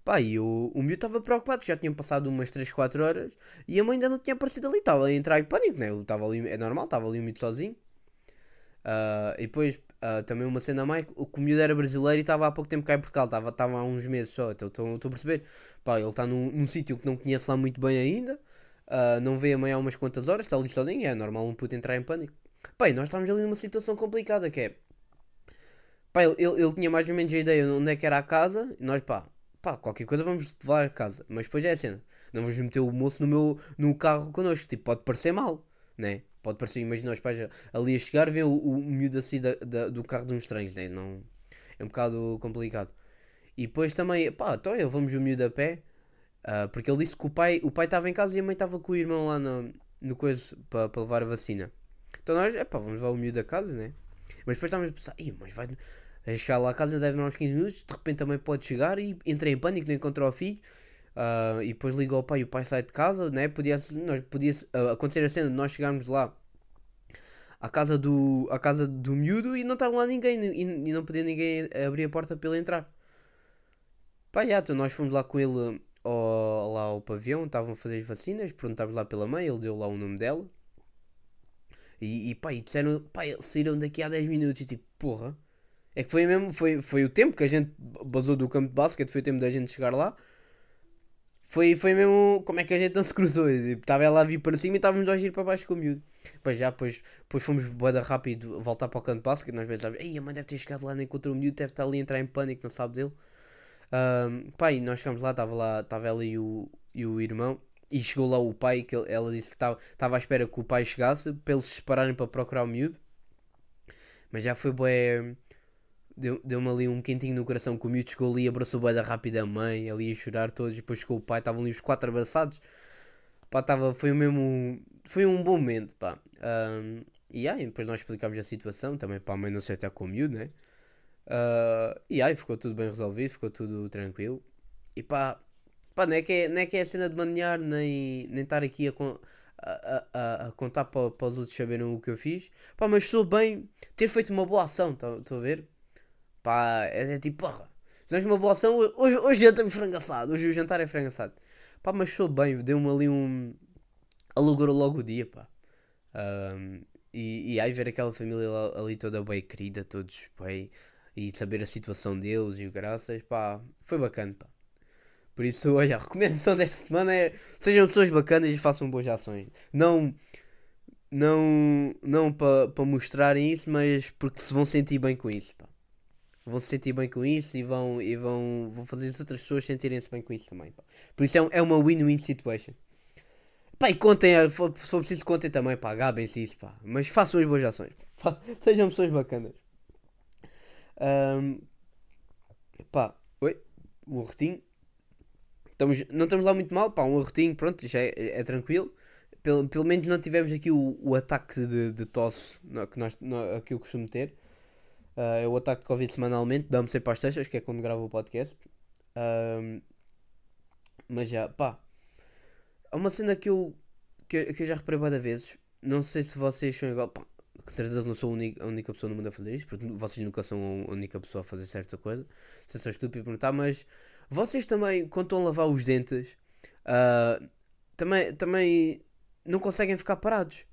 Pá, 0.05 0.21
e 0.21 0.39
o, 0.39 0.73
o 0.75 0.83
miúdo 0.83 0.95
estava 0.95 1.21
preocupado, 1.21 1.65
já 1.65 1.77
tinham 1.77 1.95
passado 1.95 2.29
umas 2.29 2.50
3, 2.50 2.73
4 2.73 3.03
horas 3.05 3.33
e 3.69 3.79
a 3.79 3.85
mãe 3.85 3.95
ainda 3.95 4.09
não 4.09 4.19
tinha 4.19 4.35
aparecido 4.35 4.69
ali, 4.69 4.79
estava 4.79 5.07
a 5.07 5.12
entrar 5.12 5.39
em 5.39 5.45
pânico, 5.45 5.79
né? 5.79 5.91
Eu 5.91 6.03
Estava 6.03 6.25
ali, 6.27 6.47
é 6.49 6.57
normal, 6.59 6.85
estava 6.87 7.07
ali 7.09 7.19
o 7.21 7.23
miúdo 7.23 7.39
sozinho. 7.39 7.77
Ah, 8.85 9.35
e 9.39 9.43
depois 9.43 9.81
ah, 10.00 10.23
também 10.23 10.47
uma 10.47 10.61
cena 10.61 10.87
mais, 10.87 11.07
o 11.16 11.28
miúdo 11.40 11.61
era 11.61 11.75
brasileiro 11.75 12.19
e 12.19 12.21
estava 12.21 12.47
há 12.47 12.52
pouco 12.52 12.69
tempo 12.69 12.85
cá 12.87 12.95
em 12.95 13.00
Portugal, 13.00 13.26
estava 13.49 13.78
há 13.78 13.85
uns 13.85 14.07
meses 14.07 14.33
só, 14.33 14.52
então 14.52 14.69
estou 14.69 14.97
a 14.97 15.11
perceber. 15.11 15.45
Pá, 15.85 15.99
ele 16.00 16.09
está 16.09 16.26
num, 16.26 16.50
num 16.50 16.66
sítio 16.66 16.99
que 16.99 17.07
não 17.07 17.16
conhece 17.16 17.50
lá 17.50 17.57
muito 17.57 17.80
bem 17.80 17.99
ainda, 17.99 18.40
ah, 18.87 19.21
não 19.21 19.37
vê 19.38 19.52
a 19.52 19.59
mãe 19.59 19.73
há 19.73 19.78
umas 19.78 19.97
quantas 19.97 20.28
horas, 20.28 20.47
está 20.47 20.57
ali 20.57 20.69
sozinho, 20.69 21.07
é 21.07 21.14
normal 21.14 21.47
um 21.47 21.54
puto 21.54 21.75
entrar 21.75 21.97
em 21.97 22.02
pânico. 22.02 22.35
Pá, 22.76 22.88
e 22.88 22.92
nós 22.92 23.04
estávamos 23.04 23.30
ali 23.30 23.42
numa 23.42 23.57
situação 23.57 23.97
complicada 23.97 24.50
que 24.50 24.61
é. 24.61 24.76
Pá, 26.12 26.25
ele, 26.25 26.35
ele, 26.38 26.62
ele 26.62 26.73
tinha 26.75 26.90
mais 26.90 27.09
ou 27.09 27.14
menos 27.14 27.33
a 27.33 27.38
ideia 27.38 27.64
de 27.64 27.71
onde 27.71 27.90
é 27.92 27.97
que 27.97 28.07
era 28.07 28.19
a 28.19 28.23
casa, 28.23 28.76
e 28.80 28.85
nós, 28.85 29.02
pá, 29.02 29.28
pá, 29.62 29.76
qualquer 29.76 30.04
coisa 30.07 30.25
vamos 30.25 30.57
levar 30.62 30.85
a 30.85 30.90
casa. 30.90 31.25
Mas 31.28 31.47
depois 31.47 31.64
é 31.64 31.71
a 31.73 31.76
cena, 31.76 32.02
não 32.33 32.42
vamos 32.42 32.59
meter 32.59 32.80
o 32.80 32.90
moço 32.92 33.23
no 33.23 33.28
meu 33.28 33.59
no 33.78 33.95
carro 33.95 34.33
connosco, 34.33 34.66
tipo, 34.69 34.85
pode 34.85 35.02
parecer 35.02 35.33
mal, 35.33 35.64
né? 35.97 36.23
Pode 36.43 36.59
parecer, 36.59 36.81
imagina 36.81 37.13
os 37.13 37.21
pais 37.21 37.39
ali 37.73 37.95
a 37.97 37.99
chegar, 37.99 38.31
vê 38.31 38.43
o, 38.43 38.53
o 38.53 38.77
miúdo 38.83 39.19
assim 39.19 39.41
da, 39.41 39.55
da- 39.57 39.89
do 39.89 40.03
carro 40.05 40.27
de 40.27 40.35
uns 40.35 40.43
estranhos, 40.43 40.75
né? 40.77 40.89
Não, 40.89 41.23
é 41.79 41.85
um 41.85 41.89
bocado 41.89 42.39
complicado. 42.41 42.91
E 43.57 43.67
depois 43.67 43.93
também, 43.95 44.31
pá, 44.33 44.55
então 44.55 44.73
levamos 44.73 45.15
o 45.15 45.21
miúdo 45.21 45.45
a 45.45 45.51
pé, 45.51 45.83
ah, 46.45 46.69
porque 46.69 46.91
ele 46.91 46.99
disse 46.99 47.17
que 47.17 47.27
o 47.27 47.31
pai 47.31 47.61
o 47.63 47.71
pai 47.71 47.87
estava 47.87 48.09
em 48.09 48.13
casa 48.13 48.37
e 48.37 48.41
a 48.41 48.43
mãe 48.43 48.53
estava 48.55 48.79
com 48.81 48.93
o 48.93 48.97
irmão 48.97 49.29
lá 49.29 49.39
no, 49.39 49.75
no 50.01 50.17
coisa 50.17 50.57
para 50.71 50.91
levar 51.01 51.23
a 51.23 51.27
vacina. 51.27 51.73
Então 52.23 52.35
nós, 52.35 52.55
é 52.55 52.65
pá, 52.65 52.79
vamos 52.79 52.95
levar 52.95 53.11
o 53.11 53.17
miúdo 53.17 53.41
a 53.41 53.45
casa, 53.45 53.73
né? 53.75 53.93
Mas 54.47 54.57
depois 54.59 54.65
estávamos 54.65 54.91
a 54.91 54.95
pensar, 54.95 55.15
"Ih, 55.19 55.35
mas 55.41 55.53
vai 55.55 55.69
a 56.27 56.37
chegar 56.37 56.59
lá 56.59 56.71
a 56.71 56.75
casa 56.75 56.99
deve 57.01 57.13
demorar 57.13 57.29
uns 57.29 57.37
15 57.37 57.55
minutos, 57.55 57.85
de 57.85 57.93
repente 57.95 58.19
também 58.19 58.39
pode 58.39 58.65
chegar 58.67 58.99
e 58.99 59.17
entra 59.27 59.49
em 59.51 59.59
pânico, 59.59 59.89
não 59.89 59.95
encontra 59.95 60.27
o 60.29 60.33
filho. 60.33 60.61
Ah, 61.17 61.59
e 61.62 61.69
depois 61.69 61.97
liga 61.97 62.14
ao 62.14 62.23
pai 62.23 62.40
e 62.40 62.45
o 62.45 62.47
pai 62.47 62.64
sai 62.64 62.83
de 62.83 62.93
casa, 62.93 63.31
né? 63.31 63.49
Podia, 63.49 63.76
nós, 64.07 64.23
podia 64.31 64.52
ah, 64.73 64.93
acontecer 64.93 65.25
a 65.25 65.29
cena 65.29 65.50
de 65.50 65.57
nós 65.57 65.73
chegarmos 65.73 66.09
lá 66.09 66.35
à 67.61 67.69
casa 67.69 67.99
do, 67.99 68.49
à 68.50 68.59
casa 68.59 68.88
do 68.88 69.14
miúdo 69.14 69.57
e 69.57 69.64
não 69.64 69.75
estar 69.75 69.88
lá 69.88 70.07
ninguém 70.07 70.40
e, 70.40 70.62
e 70.62 70.93
não 70.93 71.05
poder 71.05 71.25
ninguém 71.25 71.69
abrir 71.87 72.05
a 72.05 72.09
porta 72.09 72.37
para 72.37 72.50
ele 72.50 72.59
entrar. 72.59 72.90
Pá, 74.33 74.47
já, 74.47 74.59
então 74.61 74.76
nós 74.76 74.93
fomos 74.93 75.12
lá 75.12 75.25
com 75.25 75.38
ele 75.40 75.81
ao, 76.05 76.73
lá 76.73 76.83
ao 76.83 77.00
pavião, 77.00 77.45
estavam 77.45 77.73
a 77.73 77.76
fazer 77.76 77.99
as 77.99 78.07
vacinas, 78.07 78.52
perguntámos 78.52 78.95
lá 78.95 79.05
pela 79.05 79.26
mãe, 79.26 79.47
ele 79.47 79.59
deu 79.59 79.76
lá 79.76 79.87
o 79.88 79.97
nome 79.97 80.17
dela. 80.19 80.47
E, 82.00 82.31
e 82.31 82.35
pá, 82.35 82.52
e 82.52 82.62
disseram, 82.62 83.00
pá, 83.12 83.26
eles 83.26 83.45
saíram 83.45 83.79
daqui 83.79 84.02
a 84.02 84.09
10 84.09 84.29
minutos 84.29 84.62
e 84.62 84.67
tipo, 84.67 84.85
porra. 84.99 85.37
É 85.95 86.05
que 86.05 86.11
foi 86.11 86.26
mesmo, 86.26 86.52
foi, 86.52 86.81
foi 86.81 87.05
o 87.05 87.09
tempo 87.09 87.37
que 87.37 87.45
a 87.45 87.47
gente 87.49 87.73
basou 87.79 88.37
do 88.37 88.49
campo 88.49 88.69
de 88.69 88.75
basquete, 88.75 89.11
foi 89.11 89.21
o 89.21 89.25
tempo 89.25 89.40
da 89.40 89.50
gente 89.50 89.71
chegar 89.71 89.95
lá. 89.95 90.17
Foi, 91.50 91.75
foi 91.75 91.95
mesmo 91.95 92.42
como 92.47 92.61
é 92.61 92.64
que 92.64 92.73
a 92.73 92.78
gente 92.78 92.95
não 92.95 93.02
se 93.02 93.12
cruzou. 93.12 93.49
Tipo, 93.49 93.80
Estava 93.83 94.04
ela 94.04 94.21
a 94.21 94.25
vir 94.25 94.38
para 94.38 94.57
cima 94.57 94.76
e 94.76 94.78
estávamos 94.78 95.09
a 95.09 95.16
ir 95.16 95.33
para 95.33 95.42
baixo 95.42 95.66
com 95.66 95.75
o 95.75 95.76
miúdo. 95.76 96.00
Depois 96.35 96.57
já, 96.57 96.71
depois, 96.71 97.02
depois 97.23 97.42
fomos 97.42 97.66
boeda 97.71 98.00
rápido 98.00 98.61
voltar 98.61 98.87
para 98.88 98.99
o 98.99 99.02
campo 99.02 99.19
de 99.19 99.25
basquete. 99.25 99.54
Nós 99.54 99.66
pensávamos, 99.66 100.00
ei, 100.00 100.16
a 100.16 100.21
mãe 100.23 100.33
deve 100.33 100.47
ter 100.47 100.59
chegado 100.59 100.87
lá, 100.87 100.95
não 100.95 101.02
encontrou 101.02 101.35
o 101.35 101.37
miúdo, 101.37 101.57
deve 101.57 101.73
estar 101.73 101.83
ali 101.85 101.99
a 101.99 102.02
entrar 102.02 102.21
em 102.21 102.26
pânico, 102.26 102.61
não 102.62 102.71
sabe 102.71 102.95
dele. 102.95 103.12
Pá, 104.57 104.71
e 104.73 104.80
nós 104.80 105.00
chegamos 105.00 105.23
lá, 105.23 105.30
estava 105.33 105.52
lá, 105.54 105.80
estava 105.80 106.07
ela 106.07 106.25
e 106.25 106.38
o, 106.38 106.69
e 106.95 107.04
o 107.04 107.21
irmão. 107.21 107.61
E 107.90 108.00
chegou 108.00 108.30
lá 108.30 108.38
o 108.38 108.54
pai, 108.54 108.83
que 108.83 108.95
ela 108.95 109.33
disse 109.33 109.57
que 109.57 109.64
estava 109.64 110.16
à 110.16 110.19
espera 110.19 110.47
que 110.47 110.61
o 110.61 110.64
pai 110.64 110.85
chegasse 110.85 111.33
para 111.33 111.54
eles 111.54 111.64
se 111.64 111.75
separarem 111.76 112.14
para 112.14 112.28
procurar 112.28 112.62
o 112.62 112.66
miúdo. 112.69 112.97
Mas 114.30 114.45
já 114.45 114.54
foi 114.54 114.73
bué. 114.73 115.35
Deu-me 116.45 116.69
ali 116.69 116.89
um 116.89 117.00
quentinho 117.03 117.35
no 117.35 117.45
coração 117.45 117.77
que 117.79 117.87
o 117.87 117.91
miúdo 117.91 118.11
chegou 118.11 118.33
ali, 118.33 118.49
abraçou 118.49 118.81
bué 118.81 118.93
da 118.95 119.03
rápida 119.03 119.45
mãe, 119.47 119.91
ali 119.91 120.12
a 120.12 120.15
chorar 120.15 120.50
todos. 120.50 120.75
Depois 120.77 121.00
chegou 121.00 121.19
o 121.19 121.21
pai, 121.21 121.39
estavam 121.41 121.62
ali 121.62 121.71
os 121.71 121.81
quatro 121.81 122.11
abraçados. 122.11 122.61
Pá, 123.50 123.62
tava, 123.62 123.95
foi 123.95 124.12
mesmo. 124.12 124.81
Foi 125.05 125.27
um 125.27 125.43
bom 125.43 125.59
momento, 125.59 125.97
pá. 125.97 126.19
Ahm, 126.43 127.03
e 127.33 127.49
aí, 127.49 127.67
depois 127.67 127.87
nós 127.87 128.00
explicámos 128.00 128.39
a 128.39 128.43
situação, 128.43 128.97
também 128.97 129.21
para 129.21 129.35
a 129.35 129.37
mãe 129.37 129.50
não 129.50 129.61
se 129.61 129.73
até 129.73 129.89
com 129.91 130.05
o 130.05 130.09
miúdo, 130.09 130.37
né? 130.39 130.50
Ah, 131.27 132.00
e 132.11 132.23
aí, 132.23 132.35
ficou 132.37 132.57
tudo 132.57 132.75
bem 132.75 132.87
resolvido, 132.89 133.31
ficou 133.31 133.50
tudo 133.50 133.89
tranquilo. 133.89 134.43
E 134.97 135.03
pá, 135.03 135.41
pá 135.95 136.07
não, 136.07 136.17
é 136.17 136.23
que 136.23 136.33
é, 136.33 136.49
não 136.49 136.61
é 136.62 136.67
que 136.67 136.77
é 136.77 136.83
a 136.83 136.87
cena 136.87 137.09
de 137.11 137.17
manear, 137.17 137.61
nem, 137.61 138.27
nem 138.29 138.45
estar 138.45 138.62
aqui 138.65 138.89
a, 138.89 138.93
con- 138.93 139.19
a, 139.59 140.07
a- 140.15 140.49
a- 140.49 140.53
contar 140.53 140.87
para, 140.87 141.11
para 141.12 141.29
os 141.29 141.39
outros 141.39 141.57
saberem 141.57 141.87
o 141.87 142.00
que 142.00 142.11
eu 142.11 142.17
fiz. 142.17 142.50
Pá, 142.77 142.89
mas 142.89 143.07
sou 143.09 143.25
bem 143.25 143.69
ter 143.97 144.09
feito 144.09 144.33
uma 144.33 144.47
boa 144.47 144.65
ação, 144.65 144.93
estão 144.93 145.39
a 145.39 145.41
ver? 145.41 145.67
Pá, 146.43 146.85
é, 146.87 147.15
é 147.15 147.19
tipo, 147.19 147.39
porra, 147.45 147.69
fizemos 148.07 148.25
uma 148.27 148.39
boa 148.39 148.53
ação, 148.55 148.77
hoje, 148.77 149.19
hoje 149.19 149.41
jantamos 149.41 149.75
frango 149.75 149.97
assado, 149.97 150.33
hoje 150.33 150.49
o 150.49 150.53
jantar 150.53 150.81
é 150.81 150.87
frango 150.87 151.09
assado. 151.09 151.35
Pá, 151.83 151.93
mas 151.93 152.11
sou 152.13 152.29
bem, 152.29 152.59
deu-me 152.59 152.89
ali 152.89 153.09
um. 153.09 153.55
Alugou 154.37 154.67
logo 154.69 155.01
o 155.01 155.03
dia, 155.03 155.27
pá. 155.27 155.49
Ahm, 156.15 156.83
e, 157.13 157.55
e 157.55 157.61
aí 157.61 157.73
ver 157.73 157.89
aquela 157.89 158.13
família 158.13 158.49
ali 158.77 158.97
toda 158.97 159.23
bem 159.25 159.43
querida, 159.43 159.85
todos 159.85 160.29
bem, 160.41 160.71
e 161.17 161.31
saber 161.37 161.63
a 161.63 161.67
situação 161.67 162.19
deles 162.19 162.59
e 162.59 162.67
o 162.67 162.73
graças, 162.73 163.23
pá, 163.23 163.61
foi 163.83 163.99
bacana, 163.99 164.35
pá. 164.35 164.47
Por 165.35 165.45
isso, 165.47 165.75
olha, 165.75 165.97
a 165.97 165.99
recomendação 165.99 166.57
desta 166.57 166.77
semana 166.77 167.15
é 167.15 167.33
sejam 167.61 167.87
pessoas 167.89 168.11
bacanas 168.11 168.51
e 168.51 168.59
façam 168.59 168.91
boas 168.91 169.07
ações. 169.09 169.49
Não 169.73 170.15
não 171.11 171.95
não 172.03 172.33
para 172.33 172.69
pa 172.69 172.85
mostrarem 172.85 173.53
isso, 173.53 173.71
mas 173.71 174.11
porque 174.13 174.41
se 174.41 174.53
vão 174.55 174.65
sentir 174.67 174.99
bem 174.99 175.17
com 175.17 175.31
isso, 175.31 175.55
pá. 175.57 175.70
Vão 176.45 176.61
se 176.61 176.67
sentir 176.69 176.93
bem 176.93 177.09
com 177.09 177.25
isso 177.25 177.57
e 177.57 177.63
vão, 177.63 178.01
e 178.03 178.17
vão, 178.17 178.71
vão 178.73 178.87
fazer 178.87 179.09
as 179.09 179.21
outras 179.21 179.41
pessoas 179.43 179.65
sentirem-se 179.65 180.11
bem 180.11 180.23
com 180.23 180.33
isso 180.35 180.51
também, 180.51 180.73
pá. 180.73 180.83
Por 181.17 181.25
isso 181.25 181.39
é, 181.39 181.43
um- 181.43 181.49
é 181.53 181.63
uma 181.63 181.83
win-win 181.83 182.19
situation. 182.19 182.75
Pá, 183.79 183.89
e 183.91 183.95
contem, 183.95 184.35
eh, 184.37 184.49
se 184.49 184.55
for 184.91 185.01
preciso, 185.01 185.25
contem 185.25 185.51
também, 185.51 185.77
pá, 185.77 185.95
gabem-se 185.95 186.43
isso, 186.43 186.57
pá. 186.59 186.73
Mas 186.85 187.09
façam 187.09 187.41
as 187.41 187.47
boas 187.47 187.65
ações. 187.65 187.93
Fa- 188.17 188.39
Sejam 188.63 188.89
pessoas 188.91 189.11
bacanas. 189.11 189.55
Ahm, 191.01 191.61
pá, 192.91 193.15
um 194.07 194.21
arrotinho. 194.21 194.63
Estamos, 195.73 196.05
não 196.11 196.25
estamos 196.27 196.45
lá 196.47 196.53
muito 196.55 196.73
mal, 196.75 196.91
pá, 196.91 197.03
um 197.05 197.19
arrotinho, 197.19 197.55
pronto, 197.57 197.87
já 197.89 197.99
é, 198.01 198.13
é 198.17 198.45
tranquilo. 198.45 198.93
Pelo, 199.43 199.67
pelo 199.69 199.85
menos 199.85 200.07
não 200.07 200.21
tivemos 200.21 200.53
aqui 200.53 200.71
o, 200.71 200.99
o 201.01 201.15
ataque 201.15 201.67
de, 201.67 201.93
de 201.93 202.05
tosse 202.07 202.61
que, 202.91 202.99
nós, 202.99 203.17
que 203.65 203.73
eu 203.75 203.81
costumo 203.81 204.07
ter. 204.09 204.35
É 205.17 205.47
o 205.47 205.57
ataque 205.57 205.83
de 205.83 205.87
Covid 205.88 206.12
semanalmente, 206.12 206.69
dá-me 206.71 206.88
sempre 206.88 207.12
às 207.12 207.21
sextas, 207.21 207.47
que 207.49 207.57
é 207.57 207.61
quando 207.61 207.83
gravo 207.83 208.05
o 208.05 208.11
podcast. 208.11 208.57
Mas 211.09 211.29
já, 211.29 211.49
pá, 211.49 211.79
há 212.90 212.97
uma 212.97 213.11
cena 213.11 213.35
que 213.37 213.49
eu, 213.49 213.76
que, 214.29 214.37
eu- 214.37 214.55
que 214.55 214.62
eu 214.62 214.67
já 214.67 214.75
reparei 214.76 214.99
várias 215.00 215.23
vezes. 215.23 215.59
Não 215.83 216.02
sei 216.02 216.23
se 216.23 216.38
vocês 216.38 216.76
são 216.76 216.90
igual, 216.90 217.09
pá, 217.09 217.25
com 217.64 217.71
certeza 217.71 218.02
não 218.05 218.14
sou 218.14 218.31
a 218.31 218.33
única, 218.35 218.62
a 218.64 218.67
única 218.67 218.93
pessoa 218.93 219.09
no 219.11 219.17
mundo 219.17 219.29
a 219.29 219.33
fazer 219.33 219.55
isto, 219.55 219.69
porque 219.69 219.87
vocês 219.87 220.25
nunca 220.25 220.43
são 220.43 220.85
a 220.88 220.93
única 220.93 221.19
pessoa 221.21 221.40
a 221.43 221.45
fazer 221.45 221.67
certa 221.67 221.97
coisa. 221.99 222.26
Se 222.69 222.79
sou 222.79 222.90
estúpido 222.90 223.25
perguntar, 223.25 223.52
mas 223.52 223.87
vocês 224.29 224.67
também, 224.67 225.09
quando 225.09 225.26
estão 225.26 225.40
a 225.43 225.45
lavar 225.47 225.69
os 225.69 225.85
dentes, 225.85 226.37
ah, 226.85 227.38
também, 227.97 228.35
também 228.35 229.05
não 229.45 229.59
conseguem 229.59 229.97
ficar 229.97 230.17
parados. 230.17 230.64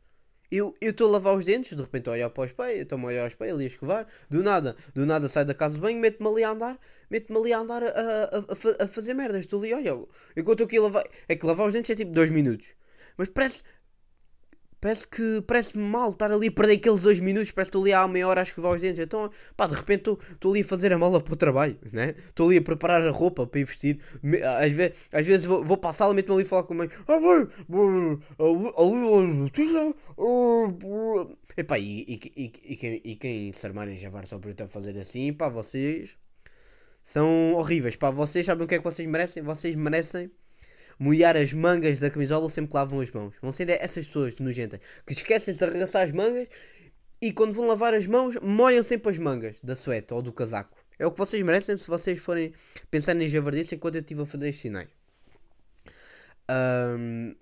Eu 0.50 0.76
estou 0.82 1.08
a 1.10 1.12
lavar 1.12 1.36
os 1.36 1.46
dentes, 1.46 1.76
de 1.76 1.82
repente 1.82 2.08
a 2.10 2.14
olhar 2.14 2.30
para 2.30 2.42
o 2.42 2.46
espelho, 2.46 2.82
estou-me 2.82 3.04
a 3.06 3.08
olhar 3.08 3.22
ao 3.22 3.28
espelho 3.28 3.54
ali 3.56 3.66
a 3.66 3.68
escovar, 3.68 4.08
do 4.30 4.42
nada, 4.42 4.76
do 4.94 5.06
nada 5.06 5.28
saio 5.28 5.46
da 5.46 5.54
casa 5.54 5.76
de 5.76 5.82
banho, 5.82 6.00
meto-me 6.00 6.30
ali 6.30 6.44
a 6.44 6.52
andar, 6.52 6.80
meto-me 7.10 7.40
ali 7.40 7.54
a 7.54 7.60
andar 7.60 7.84
a, 7.84 7.88
a, 7.90 8.38
a 8.38 8.84
a 8.86 8.88
fazer 8.88 9.14
merdas. 9.14 9.42
Estou 9.42 9.60
ali, 9.60 9.74
olha, 9.74 9.92
enquanto 10.38 10.62
eu 10.62 10.66
estou 10.66 10.66
aqui 10.66 10.78
a 10.78 10.82
lavar. 10.82 11.04
É 11.28 11.36
que 11.36 11.46
lavar 11.46 11.68
os 11.68 11.74
dentes 11.74 11.92
é 11.92 11.96
tipo 11.96 12.12
2 12.12 12.30
minutos. 12.30 12.70
Mas 13.18 13.30
parece. 13.30 13.64
Parece 14.80 15.08
que. 15.08 15.42
Parece-me 15.48 15.84
mal 15.84 16.12
estar 16.12 16.32
ali 16.32 16.48
a 16.48 16.52
perder 16.52 16.74
aqueles 16.74 17.02
2 17.02 17.20
minutos. 17.20 17.52
Parece 17.52 17.72
que 17.72 17.78
estou 17.78 17.84
ali 17.84 17.94
há 17.94 18.08
meia 18.08 18.28
hora 18.28 18.42
a 18.42 18.44
escovar 18.44 18.74
os 18.74 18.82
dentes. 18.82 19.00
Então, 19.00 19.30
pá, 19.56 19.68
de 19.68 19.74
repente 19.76 20.10
estou- 20.32 20.52
ali 20.52 20.62
a 20.62 20.66
fazer 20.66 20.94
a 20.94 20.98
mala 20.98 21.20
para 21.22 21.34
o 21.34 21.38
trabalho, 21.38 21.78
né? 21.92 22.14
Estou 22.18 22.48
ali 22.50 22.58
a 22.58 22.62
preparar 22.62 23.02
a 23.02 23.10
roupa 23.12 23.46
para 23.48 23.60
ir 23.60 23.64
vestir. 23.66 24.00
Me- 24.22 24.42
Às 24.42 24.72
vezes, 24.72 24.94
às 25.12 25.26
vezes 25.28 25.46
vou, 25.46 25.64
vou 25.64 25.78
para 25.78 25.94
sala, 25.94 26.14
meto-me 26.14 26.36
ali 26.40 26.46
a 26.46 26.50
falar 26.50 26.64
com 26.64 26.74
a 26.74 26.78
mãe. 26.78 26.90
Ah, 27.08 27.20
ah, 30.18 30.72
pô." 30.80 31.38
Epá, 31.58 31.80
e, 31.80 32.04
e, 32.08 32.20
e, 32.36 32.52
e, 32.74 32.76
quem, 32.78 33.02
e 33.04 33.16
quem 33.16 33.52
se 33.54 33.66
armarem 33.66 33.96
em 33.96 33.98
javar 33.98 34.26
só 34.28 34.38
por 34.40 34.54
eu 34.58 34.68
fazer 34.68 34.98
assim, 34.98 35.34
pá, 35.34 35.50
vocês 35.50 36.18
são 37.04 37.54
horríveis. 37.56 37.96
Pá, 37.96 38.12
vocês 38.12 38.46
sabem 38.46 38.66
o 38.66 38.68
que 38.68 38.76
é 38.76 38.78
que 38.80 38.84
vocês 38.84 39.08
merecem? 39.10 39.44
Vocês 39.44 39.76
merecem 39.76 40.32
molhar 41.00 41.36
as 41.38 41.54
mangas 41.54 42.00
da 42.00 42.10
camisola 42.10 42.50
sempre 42.50 42.72
que 42.72 42.76
lavam 42.76 43.00
as 43.00 43.12
mãos. 43.12 43.38
Vão 43.42 43.52
ser 43.52 43.70
essas 43.70 44.08
pessoas 44.08 44.38
nojentas 44.40 44.80
que 45.06 45.14
esquecem-se 45.14 45.60
de 45.60 45.66
arregaçar 45.66 46.04
as 46.04 46.12
mangas 46.12 46.48
e 47.22 47.32
quando 47.32 47.54
vão 47.54 47.68
lavar 47.68 47.94
as 47.94 48.08
mãos 48.08 48.36
molham 48.42 48.84
sempre 48.84 49.12
as 49.12 49.18
mangas 49.18 49.60
da 49.62 49.76
sueta 49.76 50.16
ou 50.16 50.22
do 50.22 50.34
casaco. 50.34 50.78
É 51.00 51.06
o 51.06 51.12
que 51.12 51.18
vocês 51.20 51.42
merecem 51.44 51.78
se 51.78 51.88
vocês 51.88 52.20
forem 52.20 52.54
pensar 52.90 53.16
em 53.16 53.28
javardice 53.28 53.76
enquanto 53.76 53.96
eu 53.96 54.02
estive 54.02 54.22
a 54.22 54.26
fazer 54.26 54.50
estes 54.50 54.62
sinais. 54.62 54.90
Ahm, 56.50 57.36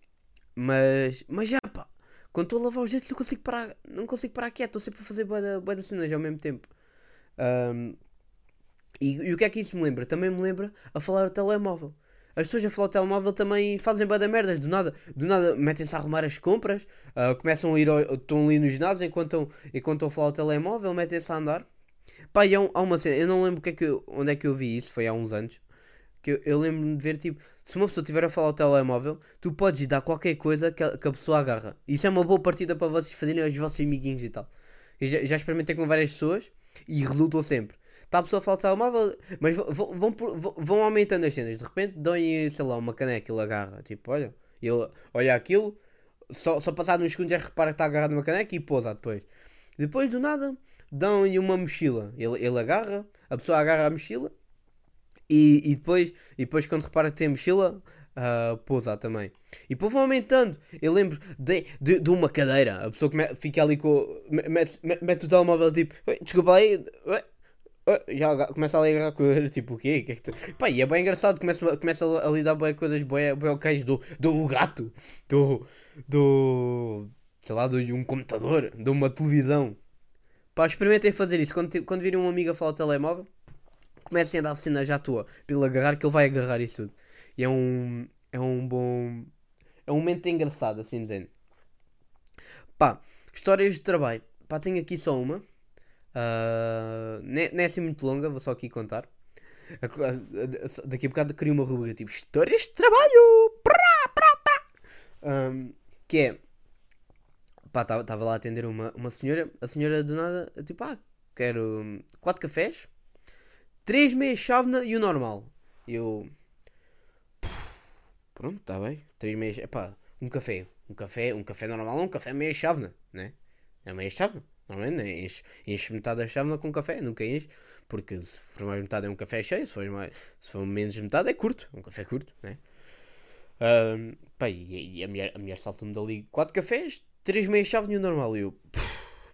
mas, 0.55 1.23
mas 1.27 1.49
já 1.49 1.59
pá, 1.73 1.87
quando 2.33 2.47
estou 2.47 2.59
a 2.59 2.63
lavar 2.63 2.83
os 2.83 2.91
dentes 2.91 3.09
não 3.09 3.17
consigo 3.17 3.41
parar, 3.41 3.75
não 3.87 4.05
consigo 4.07 4.33
parar 4.33 4.51
quieto, 4.51 4.69
estou 4.69 4.81
sempre 4.81 5.01
a 5.01 5.05
fazer 5.05 5.25
boa 5.25 5.81
cenas 5.81 6.11
ao 6.11 6.19
mesmo 6.19 6.37
tempo. 6.39 6.67
Ahm, 7.37 7.95
e, 9.01 9.15
e 9.29 9.33
o 9.33 9.37
que 9.37 9.45
é 9.45 9.49
que 9.49 9.59
isso 9.59 9.75
me 9.77 9.83
lembra? 9.83 10.05
Também 10.05 10.29
me 10.29 10.41
lembra 10.41 10.71
a 10.93 11.01
falar 11.01 11.27
o 11.27 11.29
telemóvel. 11.29 11.93
As 12.35 12.47
pessoas 12.47 12.65
a 12.65 12.69
falar 12.69 12.87
o 12.87 12.89
telemóvel 12.89 13.33
também 13.33 13.77
fazem 13.79 14.05
bué 14.07 14.19
da 14.19 14.27
merdas, 14.27 14.59
do 14.59 14.67
nada, 14.67 14.93
do 15.15 15.25
nada 15.25 15.55
metem-se 15.55 15.95
a 15.95 15.99
arrumar 15.99 16.23
as 16.25 16.37
compras, 16.37 16.87
ah, 17.15 17.33
começam 17.35 17.73
a 17.75 17.79
ir, 17.79 17.89
ao, 17.89 17.99
estão 18.01 18.45
ali 18.45 18.59
no 18.59 18.67
ginásio 18.67 19.05
enquanto 19.05 19.25
estão, 19.43 19.49
enquanto 19.73 20.05
a 20.05 20.09
falar 20.11 20.27
o 20.29 20.31
telemóvel, 20.33 20.93
metem-se 20.93 21.31
a 21.31 21.35
andar. 21.37 21.67
Pá, 22.33 22.45
e 22.45 22.55
há, 22.55 22.59
há 22.73 22.81
uma 22.81 22.97
cena, 22.97 23.15
eu 23.15 23.27
não 23.27 23.43
lembro 23.43 23.59
o 23.59 23.61
que 23.63 23.69
é 23.69 23.73
que 23.73 23.85
eu- 23.85 24.03
onde 24.07 24.31
é 24.31 24.35
que 24.35 24.47
eu 24.47 24.53
vi 24.55 24.77
isso, 24.77 24.91
foi 24.91 25.07
há 25.07 25.13
uns 25.13 25.33
anos, 25.33 25.59
que 26.21 26.31
eu, 26.31 26.41
eu 26.45 26.59
lembro-me 26.59 26.97
de 26.97 27.03
ver, 27.03 27.17
tipo, 27.17 27.41
se 27.63 27.77
uma 27.77 27.87
pessoa 27.87 28.03
estiver 28.03 28.23
a 28.23 28.29
falar 28.29 28.47
ao 28.47 28.53
telemóvel, 28.53 29.19
tu 29.41 29.53
podes 29.53 29.85
dar 29.87 30.01
qualquer 30.01 30.35
coisa 30.35 30.71
que 30.71 30.83
a, 30.83 30.97
que 30.97 31.07
a 31.07 31.11
pessoa 31.11 31.39
agarra. 31.39 31.77
Isso 31.87 32.07
é 32.07 32.09
uma 32.09 32.23
boa 32.23 32.39
partida 32.41 32.75
para 32.75 32.87
vocês 32.87 33.13
fazerem 33.13 33.43
aos 33.43 33.55
vossos 33.55 33.79
amiguinhos 33.81 34.23
e 34.23 34.29
tal. 34.29 34.49
Eu 34.99 35.07
já, 35.07 35.25
já 35.25 35.35
experimentei 35.35 35.75
com 35.75 35.85
várias 35.87 36.11
pessoas 36.11 36.51
e 36.87 37.01
resultou 37.05 37.43
sempre. 37.43 37.77
Está 38.15 38.19
a 38.19 38.23
pessoa 38.23 38.39
a 38.39 38.43
falar 38.43 38.55
ao 38.55 38.61
telemóvel, 38.61 39.17
mas 39.39 39.55
vão, 39.57 39.65
vão, 39.97 40.15
vão, 40.57 40.83
aumentando 40.83 41.25
as 41.25 41.33
cenas. 41.33 41.57
De 41.57 41.63
repente 41.63 41.97
dão-lhe, 41.97 42.49
sei 42.51 42.63
lá, 42.65 42.77
uma 42.77 42.93
caneca, 42.93 43.31
ele 43.31 43.41
agarra. 43.41 43.81
Tipo, 43.83 44.11
olha, 44.11 44.33
ele 44.61 44.89
olha 45.13 45.35
aquilo, 45.35 45.77
só, 46.31 46.59
só 46.59 46.71
passado 46.71 47.03
uns 47.03 47.11
segundos 47.11 47.31
já 47.31 47.37
repara 47.37 47.71
que 47.71 47.75
está 47.75 47.85
agarrado 47.85 48.11
numa 48.11 48.23
caneca 48.23 48.55
e 48.55 48.59
pousa 48.59 48.93
depois. 48.93 49.23
Depois 49.77 50.09
do 50.09 50.19
nada 50.19 50.55
dão-lhe 50.91 51.37
uma 51.39 51.57
mochila. 51.57 52.13
Ele, 52.17 52.43
ele 52.45 52.59
agarra, 52.59 53.05
a 53.29 53.37
pessoa 53.37 53.57
agarra 53.59 53.87
a 53.87 53.89
mochila 53.91 54.31
e, 55.29 55.71
e, 55.71 55.75
depois, 55.75 56.11
e 56.37 56.45
depois 56.45 56.67
quando 56.67 56.83
repara 56.83 57.09
que 57.11 57.17
tem 57.17 57.29
mochila, 57.29 57.81
ah, 58.15 58.57
pousa 58.65 58.95
também. 58.97 59.31
E 59.65 59.69
depois 59.69 59.91
vão 59.91 60.03
aumentando. 60.03 60.57
Eu 60.81 60.93
lembro 60.93 61.19
de, 61.39 61.65
de, 61.81 61.99
de 61.99 62.09
uma 62.09 62.29
cadeira. 62.29 62.85
A 62.85 62.91
pessoa 62.91 63.09
come- 63.11 63.35
fica 63.35 63.61
ali 63.63 63.77
com. 63.77 64.05
me- 64.29 64.43
Mete, 64.49 64.79
mete, 64.83 65.03
mete 65.03 65.25
o 65.25 65.29
telemóvel 65.29 65.71
tipo. 65.71 65.95
"Oi, 66.07 66.19
Desculpa 66.21 66.55
aí. 66.55 66.83
oi, 67.05 67.21
oi", 67.85 68.17
Já 68.17 68.47
começa 68.47 68.77
a 68.79 68.85
agarrar 68.85 69.11
coisas 69.11 69.51
tipo 69.51 69.75
o 69.75 69.77
quê? 69.77 70.01
Que 70.03 70.11
é 70.13 70.15
que 70.15 70.21
tu-" 70.21 70.55
Pá, 70.57 70.69
e 70.69 70.81
é 70.81 70.85
bem 70.85 71.01
engraçado. 71.01 71.39
Começa, 71.39 71.77
começa 71.77 72.05
a 72.05 72.29
lidar 72.31 72.55
bem 72.55 72.73
coisas 72.73 73.01
bem, 73.03 73.31
ok 73.31 73.83
do, 73.83 74.01
do 74.19 74.45
gato. 74.47 74.91
Do. 75.29 75.65
Do. 76.07 77.09
Sei 77.41 77.55
lá, 77.55 77.67
de 77.67 77.93
um 77.93 78.03
computador. 78.03 78.71
De 78.75 78.89
uma 78.89 79.09
televisão. 79.09 79.75
Pá, 80.55 80.65
experimentem 80.65 81.11
fazer 81.11 81.39
isso. 81.39 81.53
Quando, 81.53 81.83
quando 81.83 82.01
virem 82.01 82.19
um 82.19 82.29
amigo 82.29 82.51
a 82.51 82.55
falar 82.55 82.71
ao 82.71 82.75
telemóvel, 82.75 83.27
comecem 84.05 84.39
a 84.39 84.43
dar 84.43 84.55
cena 84.55 84.85
já 84.85 84.95
à 84.95 84.99
toa. 84.99 85.25
Ele 85.47 85.65
agarrar, 85.65 85.97
que 85.97 86.05
ele 86.05 86.13
vai 86.13 86.25
agarrar 86.25 86.61
isso 86.61 86.83
tudo. 86.83 86.93
E 87.37 87.43
é 87.43 87.49
um. 87.49 88.07
É 88.31 88.39
um 88.39 88.67
bom. 88.67 89.25
É 89.85 89.91
um 89.91 89.97
momento 89.97 90.27
engraçado, 90.27 90.81
assim 90.81 91.01
dizendo. 91.01 91.27
Pá, 92.77 93.01
histórias 93.33 93.75
de 93.75 93.81
trabalho. 93.81 94.21
Pá, 94.47 94.59
tenho 94.59 94.79
aqui 94.79 94.97
só 94.97 95.19
uma. 95.19 95.43
Ah, 96.15 97.19
ne- 97.23 97.49
não 97.51 97.61
é 97.63 97.65
assim 97.65 97.81
muito 97.81 98.05
longa, 98.05 98.29
vou 98.29 98.39
só 98.39 98.51
aqui 98.51 98.69
contar. 98.69 99.07
Daqui 100.85 101.05
a 101.07 101.09
bocado 101.09 101.33
queria 101.33 101.53
uma 101.53 101.65
rubrica 101.65 101.95
tipo 101.95 102.11
Histórias 102.11 102.63
de 102.63 102.73
trabalho! 102.73 103.51
Prá, 103.63 104.09
prá, 104.15 104.37
prá. 104.43 104.67
Ahm, 105.23 105.73
que 106.07 106.17
é. 106.19 106.39
Pá, 107.73 107.81
estava 107.81 108.23
lá 108.23 108.33
a 108.33 108.35
atender 108.37 108.65
uma, 108.65 108.91
uma 108.95 109.11
senhora. 109.11 109.51
A 109.61 109.67
senhora 109.67 110.03
do 110.03 110.15
nada, 110.15 110.51
tipo, 110.63 110.83
ah, 110.83 110.97
quero 111.35 111.81
hum, 111.83 112.01
quatro 112.21 112.41
cafés, 112.41 112.87
três 113.85 114.13
meias 114.13 114.39
chávena 114.39 114.83
e 114.85 114.95
o 114.95 114.99
normal. 114.99 115.45
Eu. 115.87 116.29
Pronto, 118.33 118.59
está 118.61 118.79
bem. 118.79 119.03
Três 119.19 119.35
meias. 119.37 119.57
Epá, 119.57 119.95
um 120.21 120.29
café. 120.29 120.67
Um 120.89 120.93
café, 120.93 121.33
um 121.33 121.43
café 121.43 121.67
normal 121.67 121.99
é 121.99 122.01
um 122.03 122.07
café 122.07 122.33
meia 122.33 122.53
chávena, 122.53 122.93
né? 123.11 123.33
É 123.85 123.93
meia 123.93 124.09
chávena. 124.09 124.43
Normalmente 124.67 125.03
né? 125.03 125.19
enche, 125.19 125.43
enche 125.67 125.93
metade 125.93 126.21
da 126.21 126.27
chávena 126.27 126.57
com 126.57 126.71
café, 126.71 127.01
nunca 127.01 127.23
enche. 127.23 127.47
Porque 127.87 128.19
se 128.21 128.39
for 128.39 128.67
mais 128.67 128.81
metade 128.81 129.05
é 129.07 129.09
um 129.09 129.15
café 129.15 129.43
cheio, 129.43 129.67
se 129.67 129.73
for, 129.73 129.85
mais, 129.89 130.11
se 130.39 130.51
for 130.51 130.65
menos 130.65 130.93
de 130.93 131.01
metade 131.01 131.29
é 131.29 131.33
curto. 131.33 131.69
Um 131.73 131.81
café 131.81 132.03
curto, 132.03 132.33
né? 132.41 132.57
Ahm, 133.59 134.15
pá, 134.37 134.49
e, 134.49 134.97
e 134.97 135.03
a 135.03 135.07
mulher, 135.07 135.31
a 135.35 135.39
mulher 135.39 135.57
salta-me 135.57 135.93
dali 135.93 136.27
quatro 136.31 136.53
cafés, 136.53 137.03
três 137.23 137.47
meias 137.47 137.67
chávena 137.67 137.93
e 137.93 137.97
o 137.97 137.99
normal. 137.99 138.35
E 138.35 138.41
eu, 138.41 138.59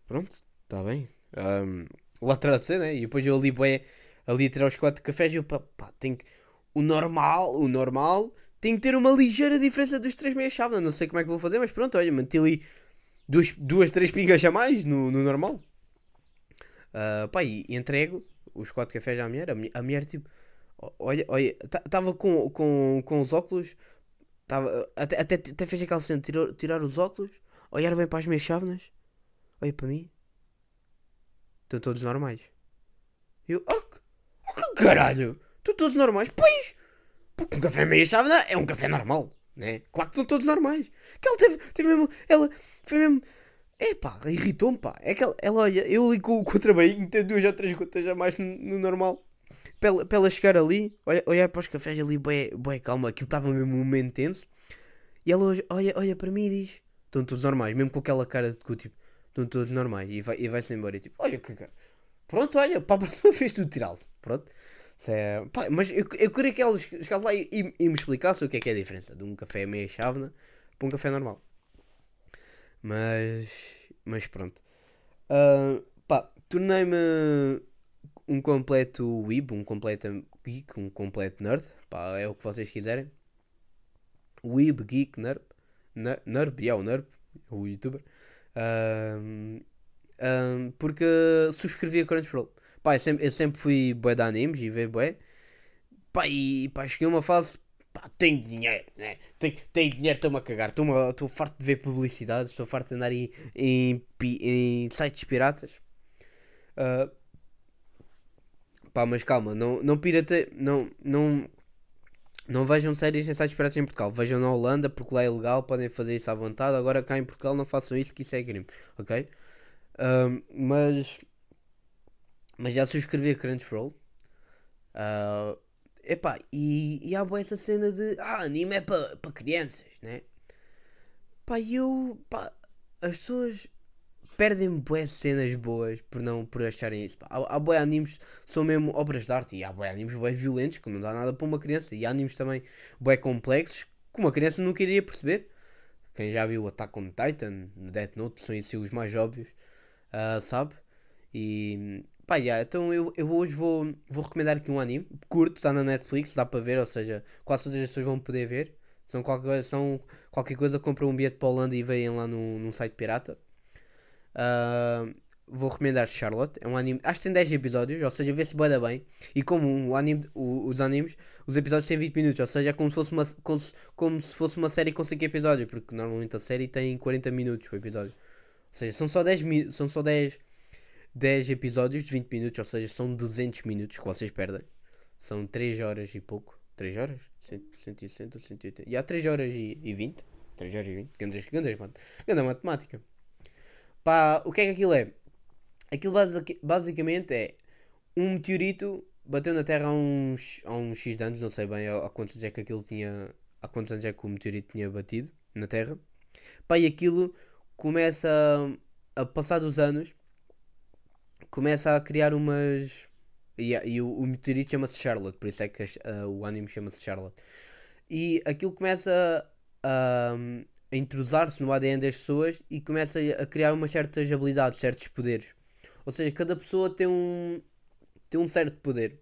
pronto, 0.08 0.32
está 0.64 0.84
bem. 0.84 1.08
Um, 1.38 1.86
lá 2.22 2.36
tradução, 2.36 2.80
né? 2.80 2.96
E 2.96 3.02
depois 3.02 3.26
eu 3.26 3.36
ali, 3.36 3.52
bué, 3.52 3.86
ali 4.28 4.46
a 4.46 4.50
tirar 4.50 4.68
os 4.68 4.78
quatro 4.78 5.02
cafés 5.02 5.34
e 5.34 5.38
eu, 5.38 5.44
pá, 5.44 5.60
pá, 5.78 5.92
tem 6.00 6.16
que. 6.16 6.26
O 6.74 6.82
normal, 6.82 7.56
o 7.56 7.68
normal 7.68 8.34
tem 8.62 8.76
que 8.76 8.82
ter 8.82 8.96
uma 8.96 9.12
ligeira 9.12 9.58
diferença 9.58 10.00
dos 10.00 10.16
três 10.16 10.36
meias 10.36 10.54
chávena. 10.54 10.82
Não 10.82 10.92
sei 10.92 11.08
como 11.08 11.20
é 11.20 11.24
que 11.24 11.30
vou 11.30 11.40
fazer, 11.40 11.58
mas 11.58 11.72
pronto, 11.72 11.98
olha, 11.98 12.12
meti 12.12 12.38
ali 12.38 12.64
duas, 13.32 13.48
duas 13.58 13.90
três 13.96 14.12
pingas 14.12 14.44
a 14.46 14.52
mais 14.52 14.84
no, 14.92 15.00
no 15.12 15.22
normal. 15.30 15.54
Ah, 16.94 17.28
pá, 17.32 17.44
e, 17.44 17.66
entrego 17.70 18.26
os 18.54 18.72
quatro 18.72 18.94
cafés 18.94 19.20
à 19.20 19.28
mulher. 19.30 19.50
A, 19.52 19.56
mulher- 19.56 19.72
a 19.74 19.82
mulher, 19.82 20.06
tipo, 20.06 20.30
olha, 21.00 21.26
olha, 21.28 21.56
estava 21.86 22.14
com, 22.14 22.50
com, 22.50 23.02
com 23.06 23.22
os 23.22 23.32
óculos, 23.34 23.76
tava, 24.48 24.68
até, 24.96 25.20
até, 25.22 25.36
até 25.36 25.66
fez 25.66 25.82
aquela 25.82 26.02
cena, 26.02 26.22
de 26.22 26.54
tirar, 26.56 26.84
os 26.84 26.98
óculos, 26.98 27.32
olhar 27.72 27.96
bem 27.96 28.08
para 28.08 28.20
as 28.20 28.28
minhas 28.28 28.42
chávenas, 28.42 28.92
olha 29.62 29.74
para 29.74 29.88
mim, 29.88 30.10
estão 31.64 31.80
todos 31.80 32.02
normais. 32.04 32.42
Eu, 33.48 33.64
oh, 33.68 33.82
que- 33.82 34.00
oh, 34.58 34.76
que 34.76 34.84
caralho, 34.84 35.40
estão 35.58 35.76
todos 35.76 35.96
normais? 35.96 36.30
Pois, 36.36 36.76
porque 37.36 37.56
um 37.56 37.62
café 37.62 37.86
meia 37.86 38.06
chávena 38.06 38.36
é 38.50 38.58
um 38.58 38.66
café 38.66 38.88
normal, 38.88 39.34
né? 39.56 39.82
Claro 39.92 40.10
que 40.10 40.16
estão 40.16 40.26
todos 40.26 40.46
normais. 40.48 40.92
Que 41.20 41.28
ela 41.28 41.38
teve, 41.38 41.58
teve 41.74 41.90
mesmo, 41.90 42.10
ela 42.30 42.50
foi 42.86 42.98
mesmo, 43.00 43.22
epá, 43.80 44.20
irritou-me, 44.26 44.78
pá. 44.78 44.96
É 45.02 45.14
que 45.16 45.24
ela, 45.24 45.36
ela 45.42 45.62
olha, 45.62 45.88
eu 45.88 46.08
ali 46.08 46.20
com, 46.20 46.44
com 46.44 46.58
o 46.58 46.60
trabalhinho, 46.60 47.10
ter 47.10 47.24
duas 47.24 47.44
ou 47.44 47.54
três 47.54 47.76
gotas 47.76 48.08
a 48.08 48.16
mais 48.16 48.38
no, 48.38 48.46
no 48.46 48.80
normal. 48.80 49.26
Para 49.80 50.18
ela, 50.18 50.30
chegar 50.30 50.56
ali, 50.58 50.96
olha, 51.06 51.24
olhar 51.26 51.50
para 51.50 51.60
os 51.60 51.68
cafés 51.68 52.00
ali, 52.00 52.18
bué, 52.18 52.52
bué, 52.56 52.80
calma, 52.80 53.10
aquilo 53.10 53.26
estava 53.26 53.50
mesmo 53.50 53.74
um 53.76 53.80
momento 53.80 54.14
tenso. 54.14 54.46
E 55.26 55.32
ela 55.32 55.44
hoje 55.44 55.64
olha, 55.70 55.94
olha 55.98 56.16
para 56.16 56.32
mim 56.32 56.46
e 56.46 56.50
diz: 56.50 56.82
Estão 57.06 57.24
todos 57.26 57.44
normais, 57.44 57.76
mesmo 57.76 57.90
com 57.92 58.00
aquela 58.00 58.26
cara 58.26 58.52
de 58.52 58.58
cu, 58.58 58.76
tipo, 58.76 58.96
estão 59.30 59.46
todos 59.46 59.72
normais. 59.72 60.10
E 60.10 60.22
vai- 60.22 60.38
e 60.40 60.48
vai-se 60.48 60.74
embora. 60.74 60.98
E 60.98 61.00
tipo, 61.00 61.16
olha 61.20 61.38
que 61.40 61.54
cara. 61.56 61.72
Pronto, 62.28 62.58
olha, 62.58 62.80
para 62.82 62.96
a 62.96 63.00
próxima 63.00 63.32
vez 63.34 63.52
tu 63.52 63.66
tirá-los. 63.66 64.10
Pronto. 64.22 64.52
É- 65.08 65.44
pá, 65.52 65.70
mas 65.70 65.92
eu, 65.92 66.06
eu 66.20 66.32
queria 66.32 66.54
que 66.54 66.62
eles 66.64 66.84
chegassem 66.84 67.24
lá 67.26 67.34
e, 67.34 67.50
e- 67.52 67.76
e 67.80 67.90
me 67.90 67.96
explicassem 67.96 68.48
o 68.48 68.50
que 68.50 68.58
é 68.58 68.60
que 68.60 68.70
é 68.70 68.74
a 68.74 68.76
diferença 68.76 69.16
de 69.16 69.24
um 69.24 69.36
café 69.36 69.66
meia 69.66 69.88
chávena 69.88 70.34
para 70.78 70.88
um 70.88 70.92
café 70.92 71.10
normal. 71.10 71.42
Mas, 72.82 73.90
mas 74.06 74.28
pronto. 74.28 74.62
Ah, 75.30 75.82
pá, 76.08 76.32
tornei-me 76.50 76.96
um 78.28 78.42
completo 78.42 79.22
weeb, 79.28 79.52
um 79.54 79.64
completo 79.64 80.26
geek, 80.46 80.80
um 80.80 80.90
completo 80.90 81.44
nerd. 81.44 81.66
Pá, 81.90 82.18
é 82.20 82.28
o 82.28 82.36
que 82.36 82.44
vocês 82.44 82.70
quiserem. 82.70 83.12
Weeb, 84.44 84.84
geek, 84.86 85.20
nerd. 85.20 85.42
Ner- 85.96 86.22
Nerd, 86.26 86.68
é 86.68 86.74
o 86.76 86.84
nerd, 86.84 87.06
o 87.50 87.66
youtuber. 87.68 88.02
Ahm, 88.56 89.62
porque 90.78 91.06
subscrevi 91.54 92.02
a 92.02 92.06
Crunchyroll. 92.06 92.52
Pá, 92.84 92.96
eu 92.96 93.00
sempre, 93.00 93.26
eu 93.26 93.32
sempre 93.32 93.60
fui 93.60 93.94
bué 93.94 94.16
de 94.16 94.22
animes 94.24 94.62
e 94.62 94.70
ver 94.70 94.88
bué. 94.88 95.18
Pá, 96.14 96.28
e 96.28 96.70
pá, 96.70 96.88
cheguei 96.88 97.08
a 97.08 97.10
uma 97.10 97.22
fase. 97.22 97.60
Pá, 97.94 98.10
tenho 98.18 98.42
dinheiro, 98.44 98.86
né? 98.98 99.18
Tenho, 99.40 99.56
tenho 99.74 99.92
dinheiro, 99.92 100.18
estou-me 100.18 100.38
a 100.38 100.42
cagar. 100.42 100.70
Estou 100.72 101.28
farto 101.28 101.58
de 101.60 101.66
ver 101.66 101.78
publicidades, 101.78 102.52
estou 102.52 102.66
farto 102.66 102.90
de 102.90 102.96
andar 102.96 103.12
em, 103.12 103.32
em, 103.56 104.04
em 104.22 104.90
sites 104.92 105.24
piratas. 105.26 105.82
Ah, 106.78 107.10
pá, 108.94 109.06
mas 109.06 109.24
calma, 109.24 109.54
não, 109.56 109.82
não 109.84 109.98
pirate, 109.98 110.50
não, 110.54 110.90
não, 111.04 111.48
não 112.48 112.66
vejam 112.66 112.94
séries 112.94 113.28
em 113.30 113.34
sites 113.34 113.54
piratas 113.54 113.78
em 113.78 113.86
Portugal. 113.86 114.12
Vejam 114.12 114.40
na 114.40 114.52
Holanda, 114.52 114.90
porque 114.90 115.14
lá 115.16 115.24
é 115.24 115.30
legal, 115.30 115.64
podem 115.64 115.90
fazer 115.90 116.16
isso 116.16 116.30
à 116.32 116.36
vontade. 116.36 116.76
Agora 116.78 117.04
cá 117.04 117.18
em 117.18 117.24
Portugal 117.24 117.56
não 117.56 117.66
façam 117.66 117.98
isso, 117.98 118.14
que 118.14 118.22
isso 118.24 118.36
é 118.36 118.44
crime, 118.44 118.66
ok? 118.98 119.26
Ahm, 120.00 120.42
mas, 120.54 121.20
mas 122.62 122.74
já 122.76 122.86
subscrevi 122.86 123.32
a 123.32 123.36
Crunchyroll. 123.36 123.94
Ah, 124.94 125.58
epá, 126.04 126.40
e, 126.54 127.00
e 127.04 127.16
há 127.16 127.26
boa 127.26 127.42
essa 127.42 127.58
cena 127.58 127.92
de 127.92 128.16
ah, 128.20 128.44
anime 128.44 128.76
é 128.76 128.82
para 128.82 129.18
pa 129.18 129.32
crianças, 129.32 129.88
né? 130.02 130.22
Pá, 131.46 131.60
e 131.60 131.76
eu, 131.76 132.20
pá, 132.30 132.52
as 133.02 133.18
pessoas 133.18 133.68
perdem 134.38 134.70
boas 134.80 135.10
cenas 135.12 135.56
boas 135.56 136.02
por 136.04 136.22
não 136.22 136.46
por 136.46 136.64
acharem 136.64 137.06
isso. 137.06 137.18
Pá. 137.18 137.28
Há, 137.30 137.56
há 137.56 137.60
bué 137.60 137.78
animes 137.80 138.20
são 138.46 138.64
mesmo 138.64 138.92
obras 138.96 139.26
de 139.26 139.32
arte 139.34 139.56
e 139.56 139.64
há 139.64 139.74
bué 139.74 139.90
animes 139.90 140.14
bué 140.14 140.32
violentos 140.32 140.78
que 140.78 140.90
não 140.90 141.00
dá 141.00 141.14
nada 141.14 141.34
para 141.34 141.48
uma 141.48 141.60
criança. 141.60 141.96
E 141.96 142.06
há 142.06 142.12
animes 142.12 142.36
também 142.36 142.62
bué 143.00 143.18
complexos 143.18 143.86
que 144.14 144.20
uma 144.20 144.32
criança 144.32 144.62
nunca 144.62 144.84
iria 144.84 145.02
perceber. 145.02 145.50
Quem 146.16 146.32
já 146.32 146.46
viu 146.46 146.68
Attack 146.68 147.00
on 147.00 147.10
Titan, 147.12 147.70
Death 147.76 148.16
Note, 148.18 148.42
são 148.42 148.56
esses 148.56 148.74
os 148.74 148.92
mais 148.92 149.16
óbvios, 149.16 149.50
ah, 150.14 150.40
sabe? 150.42 150.76
E 151.34 152.04
pá, 152.32 152.38
yeah, 152.38 152.62
então 152.62 152.94
eu, 152.94 153.12
eu 153.18 153.30
hoje 153.30 153.54
vou, 153.54 153.94
vou 154.10 154.24
recomendar 154.24 154.56
aqui 154.56 154.72
um 154.72 154.80
anime 154.80 155.06
curto, 155.28 155.58
está 155.58 155.74
na 155.74 155.84
Netflix, 155.84 156.34
dá 156.34 156.46
para 156.46 156.62
ver, 156.62 156.80
ou 156.80 156.86
seja, 156.86 157.22
quase 157.44 157.66
todas 157.66 157.80
as 157.82 157.90
pessoas 157.90 158.06
vão 158.06 158.18
poder 158.20 158.46
ver. 158.48 158.74
São 159.06 159.22
qualquer, 159.22 159.48
coisa- 159.48 159.64
são 159.64 160.00
qualquer 160.32 160.56
coisa, 160.56 160.80
compram 160.80 161.10
um 161.10 161.16
bilhete 161.16 161.36
para 161.38 161.50
a 161.50 161.52
Holanda 161.52 161.76
e 161.76 161.84
veem 161.84 162.10
lá 162.10 162.28
num, 162.28 162.58
num 162.60 162.72
site 162.72 162.94
pirata. 162.94 163.38
Ah, 164.36 165.06
vou 165.48 165.70
recomendar 165.70 166.08
Charlotte. 166.08 166.60
É 166.62 166.68
um 166.68 166.78
anime. 166.78 167.00
Acho 167.04 167.20
que 167.20 167.24
tem 167.26 167.34
10 167.34 167.52
episódios, 167.52 168.02
ou 168.04 168.12
seja, 168.12 168.34
vê-se 168.34 168.56
bem 168.56 168.80
bem. 168.80 169.06
E 169.36 169.44
como 169.44 169.68
um 169.68 169.96
anime, 169.96 170.30
o- 170.34 170.68
os 170.68 170.80
animes, 170.82 171.18
os 171.48 171.58
episódios 171.58 171.88
têm 171.88 171.98
20 171.98 172.16
minutos, 172.16 172.40
ou 172.40 172.48
seja, 172.48 172.70
é 172.70 172.74
como 172.74 172.90
se 172.90 172.96
fosse 172.96 173.12
uma, 173.14 173.26
como 173.44 173.60
se, 173.60 173.74
como 173.96 174.22
se 174.22 174.36
fosse 174.36 174.58
uma 174.58 174.70
série 174.70 174.92
com 174.94 175.04
5 175.04 175.24
episódios, 175.26 175.70
porque 175.70 175.94
normalmente 175.96 176.36
a 176.36 176.40
série 176.40 176.68
tem 176.68 176.98
40 176.98 177.32
minutos 177.32 177.70
o 177.72 177.76
episódio. 177.76 178.12
Ou 178.72 178.76
seja, 178.78 178.94
são 178.98 179.08
só 179.08 179.24
10, 179.24 179.42
mi- 179.42 179.72
são 179.72 179.88
só 179.88 180.02
10, 180.02 180.40
10 181.14 181.50
episódios 181.50 182.04
de 182.04 182.12
20 182.12 182.32
minutos, 182.32 182.60
ou 182.60 182.66
seja, 182.66 182.88
são 182.88 183.14
200 183.14 183.64
minutos 183.64 183.98
que 184.00 184.06
vocês 184.06 184.32
perdem. 184.32 184.62
São 185.20 185.46
3 185.46 185.80
horas 185.82 186.14
e 186.16 186.20
pouco. 186.22 186.60
3 186.76 186.98
horas? 186.98 187.20
100, 187.42 187.64
160, 187.84 188.40
180. 188.40 188.90
E 188.90 188.96
há 188.98 189.04
3 189.04 189.26
horas 189.26 189.54
e, 189.54 189.78
e 189.84 189.94
20. 189.94 190.24
3 190.58 190.74
horas 190.76 190.88
e 190.88 190.96
20. 190.96 191.10
Grandes, 191.18 191.46
grandes, 191.48 191.78
mat- 191.78 191.98
grande 192.26 192.44
matemática. 192.44 193.02
Pá, 194.04 194.42
o 194.46 194.52
que 194.52 194.62
é 194.62 194.66
que 194.66 194.72
aquilo 194.72 194.94
é? 194.94 195.14
Aquilo 195.92 196.14
basic- 196.14 196.60
basicamente 196.64 197.34
é 197.34 197.56
um 198.18 198.34
meteorito 198.34 199.06
bateu 199.26 199.54
na 199.54 199.64
Terra 199.64 199.88
há 199.88 199.94
uns, 199.94 200.62
há 200.66 200.74
uns 200.76 200.98
X 201.00 201.22
anos, 201.22 201.40
não 201.40 201.50
sei 201.50 201.68
bem 201.68 201.88
há, 201.88 202.06
há 202.06 202.10
quantos 202.10 202.44
é 202.44 202.50
que 202.52 202.62
aquilo 202.62 202.84
tinha. 202.84 203.34
Há 203.62 203.68
quantos 203.68 203.92
anos 203.92 204.04
é 204.06 204.12
que 204.14 204.26
o 204.26 204.30
meteorito 204.30 204.72
tinha 204.72 204.90
batido 204.90 205.32
na 205.54 205.68
Terra. 205.68 205.98
Pá, 206.68 206.80
e 206.80 206.86
aquilo 206.86 207.36
começa 207.78 208.30
a, 209.16 209.22
a 209.22 209.26
passar 209.26 209.60
dos 209.60 209.78
anos, 209.80 210.16
começa 211.52 211.96
a 211.98 212.02
criar 212.02 212.34
umas. 212.36 213.10
E, 213.58 213.76
a- 213.76 213.86
e 213.86 214.02
o, 214.02 214.10
o 214.12 214.26
meteorito 214.28 214.72
chama-se 214.72 214.98
Charlotte, 215.00 215.38
por 215.40 215.48
isso 215.50 215.64
é 215.64 215.70
que 215.70 215.84
ah, 216.06 216.28
o 216.28 216.46
anime 216.46 216.68
chama-se 216.70 217.02
Charlotte. 217.02 217.36
E 218.10 218.42
aquilo 218.46 218.72
começa 218.74 219.12
a, 219.84 220.36
a 220.92 220.96
entrosar-se 220.98 221.64
no 221.64 221.72
ADN 221.74 222.02
das 222.02 222.18
pessoas 222.18 222.64
e 222.70 222.82
começa 222.82 223.20
a 223.40 223.46
criar 223.46 223.74
umas 223.74 223.92
certas 223.92 224.32
habilidades, 224.32 224.80
certos 224.80 225.08
poderes. 225.10 225.56
Ou 226.06 226.12
seja, 226.14 226.32
cada 226.32 226.56
pessoa 226.56 226.90
tem 226.96 227.08
um, 227.08 227.62
tem 228.30 228.40
um 228.42 228.48
certo 228.48 228.78
poder. 228.82 229.20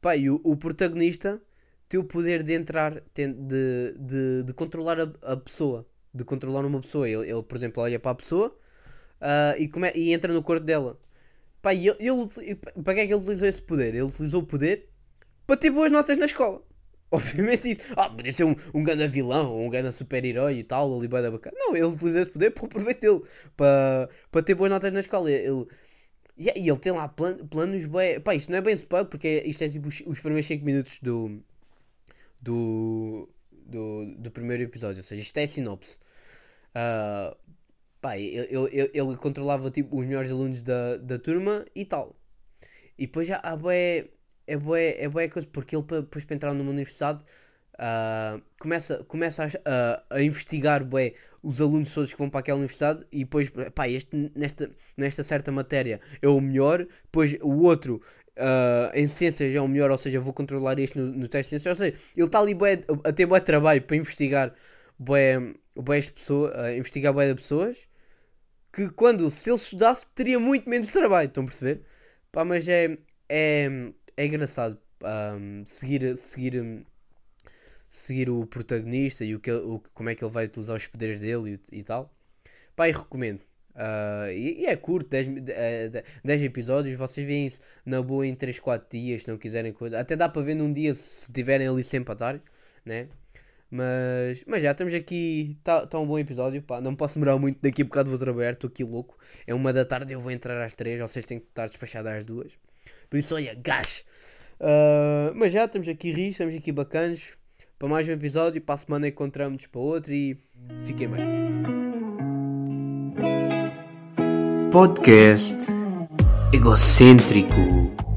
Pá, 0.00 0.16
e 0.16 0.28
o, 0.30 0.40
o 0.44 0.56
protagonista 0.56 1.40
tem 1.88 2.00
o 2.00 2.04
poder 2.04 2.42
de 2.42 2.52
entrar, 2.54 3.00
tem- 3.14 3.32
de, 3.32 3.94
de, 3.98 4.42
de 4.44 4.54
controlar 4.54 4.98
a, 5.00 5.32
a 5.32 5.36
pessoa. 5.36 5.86
De 6.14 6.24
controlar 6.24 6.64
uma 6.66 6.80
pessoa. 6.80 7.08
Ele, 7.08 7.30
ele, 7.30 7.42
por 7.42 7.56
exemplo, 7.56 7.82
olha 7.82 7.98
para 7.98 8.10
a 8.12 8.14
pessoa 8.14 8.56
ah, 9.22 9.54
e, 9.58 9.68
come, 9.68 9.90
e 9.94 10.12
entra 10.12 10.32
no 10.32 10.42
corpo 10.42 10.64
dela. 10.66 10.98
Pá, 11.62 11.74
ele, 11.74 11.90
ele- 12.00 12.56
para 12.84 12.94
que 12.94 13.00
é 13.00 13.06
que 13.06 13.12
ele 13.14 13.20
utilizou 13.22 13.48
esse 13.48 13.62
poder? 13.62 13.94
Ele 13.94 14.02
utilizou 14.02 14.42
o 14.42 14.46
poder 14.46 14.88
para 15.46 15.56
ter 15.56 15.70
boas 15.70 15.92
notas 15.92 16.18
na 16.18 16.26
escola. 16.26 16.62
Obviamente 17.12 17.70
isso. 17.72 17.94
Ah, 17.96 18.10
podia 18.10 18.32
ser 18.32 18.44
um, 18.44 18.56
um 18.74 18.82
grande 18.84 19.06
vilão, 19.08 19.60
um 19.60 19.68
grande 19.70 19.92
super-herói 19.92 20.58
e 20.58 20.64
tal, 20.64 20.92
ali 20.96 21.08
da 21.08 21.30
bacana. 21.30 21.56
Não, 21.58 21.76
ele 21.76 21.86
utilizou 21.86 22.22
esse 22.22 22.30
poder 22.32 22.50
para 22.52 22.64
o 22.64 22.68
proveito 22.68 23.00
dele. 23.00 23.22
Para, 23.56 24.08
para 24.30 24.42
ter 24.42 24.54
boas 24.54 24.70
notas 24.70 24.92
na 24.92 25.00
escola. 25.00 25.30
Ele, 25.30 25.66
e, 26.36 26.48
ele 26.48 26.78
tem 26.78 26.92
lá 26.92 27.08
plan, 27.08 27.36
planos 27.48 27.86
bué... 27.86 28.18
Pá, 28.20 28.34
isto 28.34 28.50
não 28.50 28.58
é 28.58 28.62
bem 28.62 28.74
spoiler, 28.74 29.08
porque 29.08 29.42
isto 29.46 29.62
é 29.64 29.68
tipo 29.68 29.88
os, 29.88 30.02
os 30.06 30.20
primeiros 30.20 30.46
5 30.46 30.64
minutos 30.64 30.98
do... 31.00 31.40
Do... 32.42 33.28
Do, 33.66 34.06
do 34.18 34.30
primeiro 34.30 34.62
episódio. 34.64 34.98
Ou 34.98 35.02
seja, 35.04 35.22
isto 35.22 35.36
é 35.38 35.46
sinopse. 35.46 35.98
Ah, 36.74 37.36
pá, 38.02 38.18
ele, 38.18 38.46
ele, 38.50 38.90
ele 38.92 39.16
controlava 39.16 39.70
tipo 39.70 39.98
os 39.98 40.06
melhores 40.06 40.30
alunos 40.30 40.60
da, 40.62 40.98
da 40.98 41.18
turma 41.18 41.64
e 41.74 41.84
tal. 41.86 42.16
E 42.98 43.06
depois 43.06 43.28
já 43.28 43.40
há 43.42 43.56
bué, 43.56 44.08
é 44.46 44.56
bué, 44.56 44.96
é 44.98 45.08
bué 45.08 45.28
coisa, 45.28 45.48
porque 45.48 45.76
ele 45.76 45.84
depois 45.84 46.24
para 46.24 46.34
entrar 46.36 46.54
numa 46.54 46.70
universidade 46.70 47.24
ah, 47.78 48.40
começa, 48.60 49.02
começa 49.04 49.44
a, 49.44 49.48
a, 49.66 50.16
a 50.16 50.22
investigar 50.22 50.84
bué, 50.84 51.14
os 51.42 51.60
alunos 51.60 51.92
todos 51.94 52.12
que 52.12 52.18
vão 52.18 52.28
para 52.28 52.40
aquela 52.40 52.58
universidade 52.58 53.04
e 53.10 53.20
depois, 53.20 53.50
pá, 53.74 53.88
este 53.88 54.30
nesta, 54.36 54.70
nesta 54.96 55.22
certa 55.22 55.50
matéria 55.50 56.00
é 56.20 56.28
o 56.28 56.40
melhor, 56.40 56.86
depois 57.04 57.36
o 57.40 57.62
outro 57.62 58.02
ah, 58.36 58.90
em 58.94 59.06
ciências 59.08 59.54
é 59.54 59.60
o 59.60 59.68
melhor, 59.68 59.90
ou 59.90 59.98
seja, 59.98 60.20
vou 60.20 60.34
controlar 60.34 60.78
este 60.78 60.98
no, 60.98 61.06
no 61.06 61.28
teste 61.28 61.56
de 61.56 61.62
ciências, 61.62 61.80
ou 61.80 61.86
seja, 61.86 61.98
ele 62.16 62.26
está 62.26 62.40
ali 62.40 62.54
bué, 62.54 62.80
a 63.04 63.12
ter 63.12 63.26
bué 63.26 63.40
trabalho 63.40 63.82
para 63.82 63.96
investigar 63.96 64.54
bué, 64.98 65.54
bué 65.76 65.98
as 65.98 66.10
pessoas, 66.10 66.54
a 66.56 66.76
investigar 66.76 67.12
bué 67.12 67.28
de 67.28 67.34
pessoas 67.36 67.88
que 68.72 68.90
quando, 68.90 69.30
se 69.30 69.50
ele 69.50 69.56
estudasse, 69.56 70.06
teria 70.14 70.38
muito 70.40 70.68
menos 70.68 70.90
trabalho, 70.92 71.28
estão 71.28 71.44
a 71.44 71.46
perceber? 71.46 71.82
Pá, 72.32 72.44
mas 72.44 72.68
é, 72.68 72.98
é, 73.28 73.68
é 74.16 74.26
engraçado 74.26 74.78
ahm, 75.04 75.64
seguir, 75.64 76.16
seguir, 76.16 76.84
seguir 77.88 78.30
o 78.30 78.46
protagonista 78.46 79.24
e 79.24 79.34
o 79.34 79.40
que, 79.40 79.50
o, 79.52 79.80
como 79.94 80.08
é 80.10 80.14
que 80.14 80.24
ele 80.24 80.32
vai 80.32 80.46
utilizar 80.46 80.76
os 80.76 80.86
poderes 80.86 81.20
dele 81.20 81.60
e, 81.72 81.78
e 81.80 81.82
tal. 81.82 82.12
Pá, 82.76 82.88
e 82.88 82.92
recomendo. 82.92 83.42
Ah, 83.74 84.26
e, 84.32 84.62
e 84.62 84.66
é 84.66 84.76
curto, 84.76 85.10
10, 85.10 85.28
mi- 85.28 85.44
eh, 85.48 85.88
de- 85.90 86.04
10 86.24 86.42
episódios, 86.44 86.98
vocês 86.98 87.26
veem 87.26 87.46
isso 87.46 87.60
na 87.86 88.02
boa 88.02 88.26
em 88.26 88.34
3, 88.34 88.60
4 88.60 88.88
dias, 88.98 89.22
se 89.22 89.28
não 89.28 89.38
quiserem 89.38 89.72
coisa. 89.72 90.00
Até 90.00 90.16
dá 90.16 90.28
para 90.28 90.42
ver 90.42 90.54
num 90.56 90.72
dia 90.72 90.94
se 90.94 91.30
tiverem 91.32 91.68
ali 91.68 91.84
sempre 91.84 92.12
a 92.12 92.14
estar, 92.14 92.42
né? 92.84 93.08
Mas, 93.74 94.44
mas 94.46 94.62
já 94.62 94.72
estamos 94.72 94.92
aqui, 94.92 95.56
está 95.58 95.86
tá 95.86 95.98
um 95.98 96.06
bom 96.06 96.18
episódio, 96.18 96.60
pá, 96.60 96.78
não 96.78 96.94
posso 96.94 97.14
demorar 97.14 97.38
muito, 97.38 97.58
daqui 97.62 97.80
a 97.80 97.84
bocado 97.86 98.10
vou 98.10 98.18
trabalhar, 98.18 98.50
estou 98.50 98.68
aqui 98.68 98.84
louco. 98.84 99.16
É 99.46 99.54
uma 99.54 99.72
da 99.72 99.82
tarde, 99.82 100.12
eu 100.12 100.20
vou 100.20 100.30
entrar 100.30 100.62
às 100.62 100.74
3, 100.74 101.00
vocês 101.00 101.24
têm 101.24 101.40
que 101.40 101.46
estar 101.46 101.66
despachados 101.66 102.12
às 102.12 102.24
2. 102.26 102.58
Por 103.08 103.16
isso, 103.16 103.34
olha, 103.34 103.54
gás! 103.54 104.04
Ah, 104.60 105.32
mas 105.34 105.52
já 105.52 105.64
estamos 105.64 105.88
aqui 105.88 106.12
ris, 106.12 106.34
estamos 106.34 106.54
aqui 106.54 106.70
bacanos 106.70 107.34
para 107.78 107.88
mais 107.88 108.08
um 108.08 108.12
episódio. 108.12 108.60
Para 108.62 108.76
a 108.76 108.78
semana 108.78 109.08
encontramos 109.08 109.66
para 109.66 109.80
outro 109.80 110.12
e 110.12 110.36
fiquem 110.84 111.08
bem. 111.08 111.24
Podcast 114.70 115.66
egocêntrico. 116.52 118.11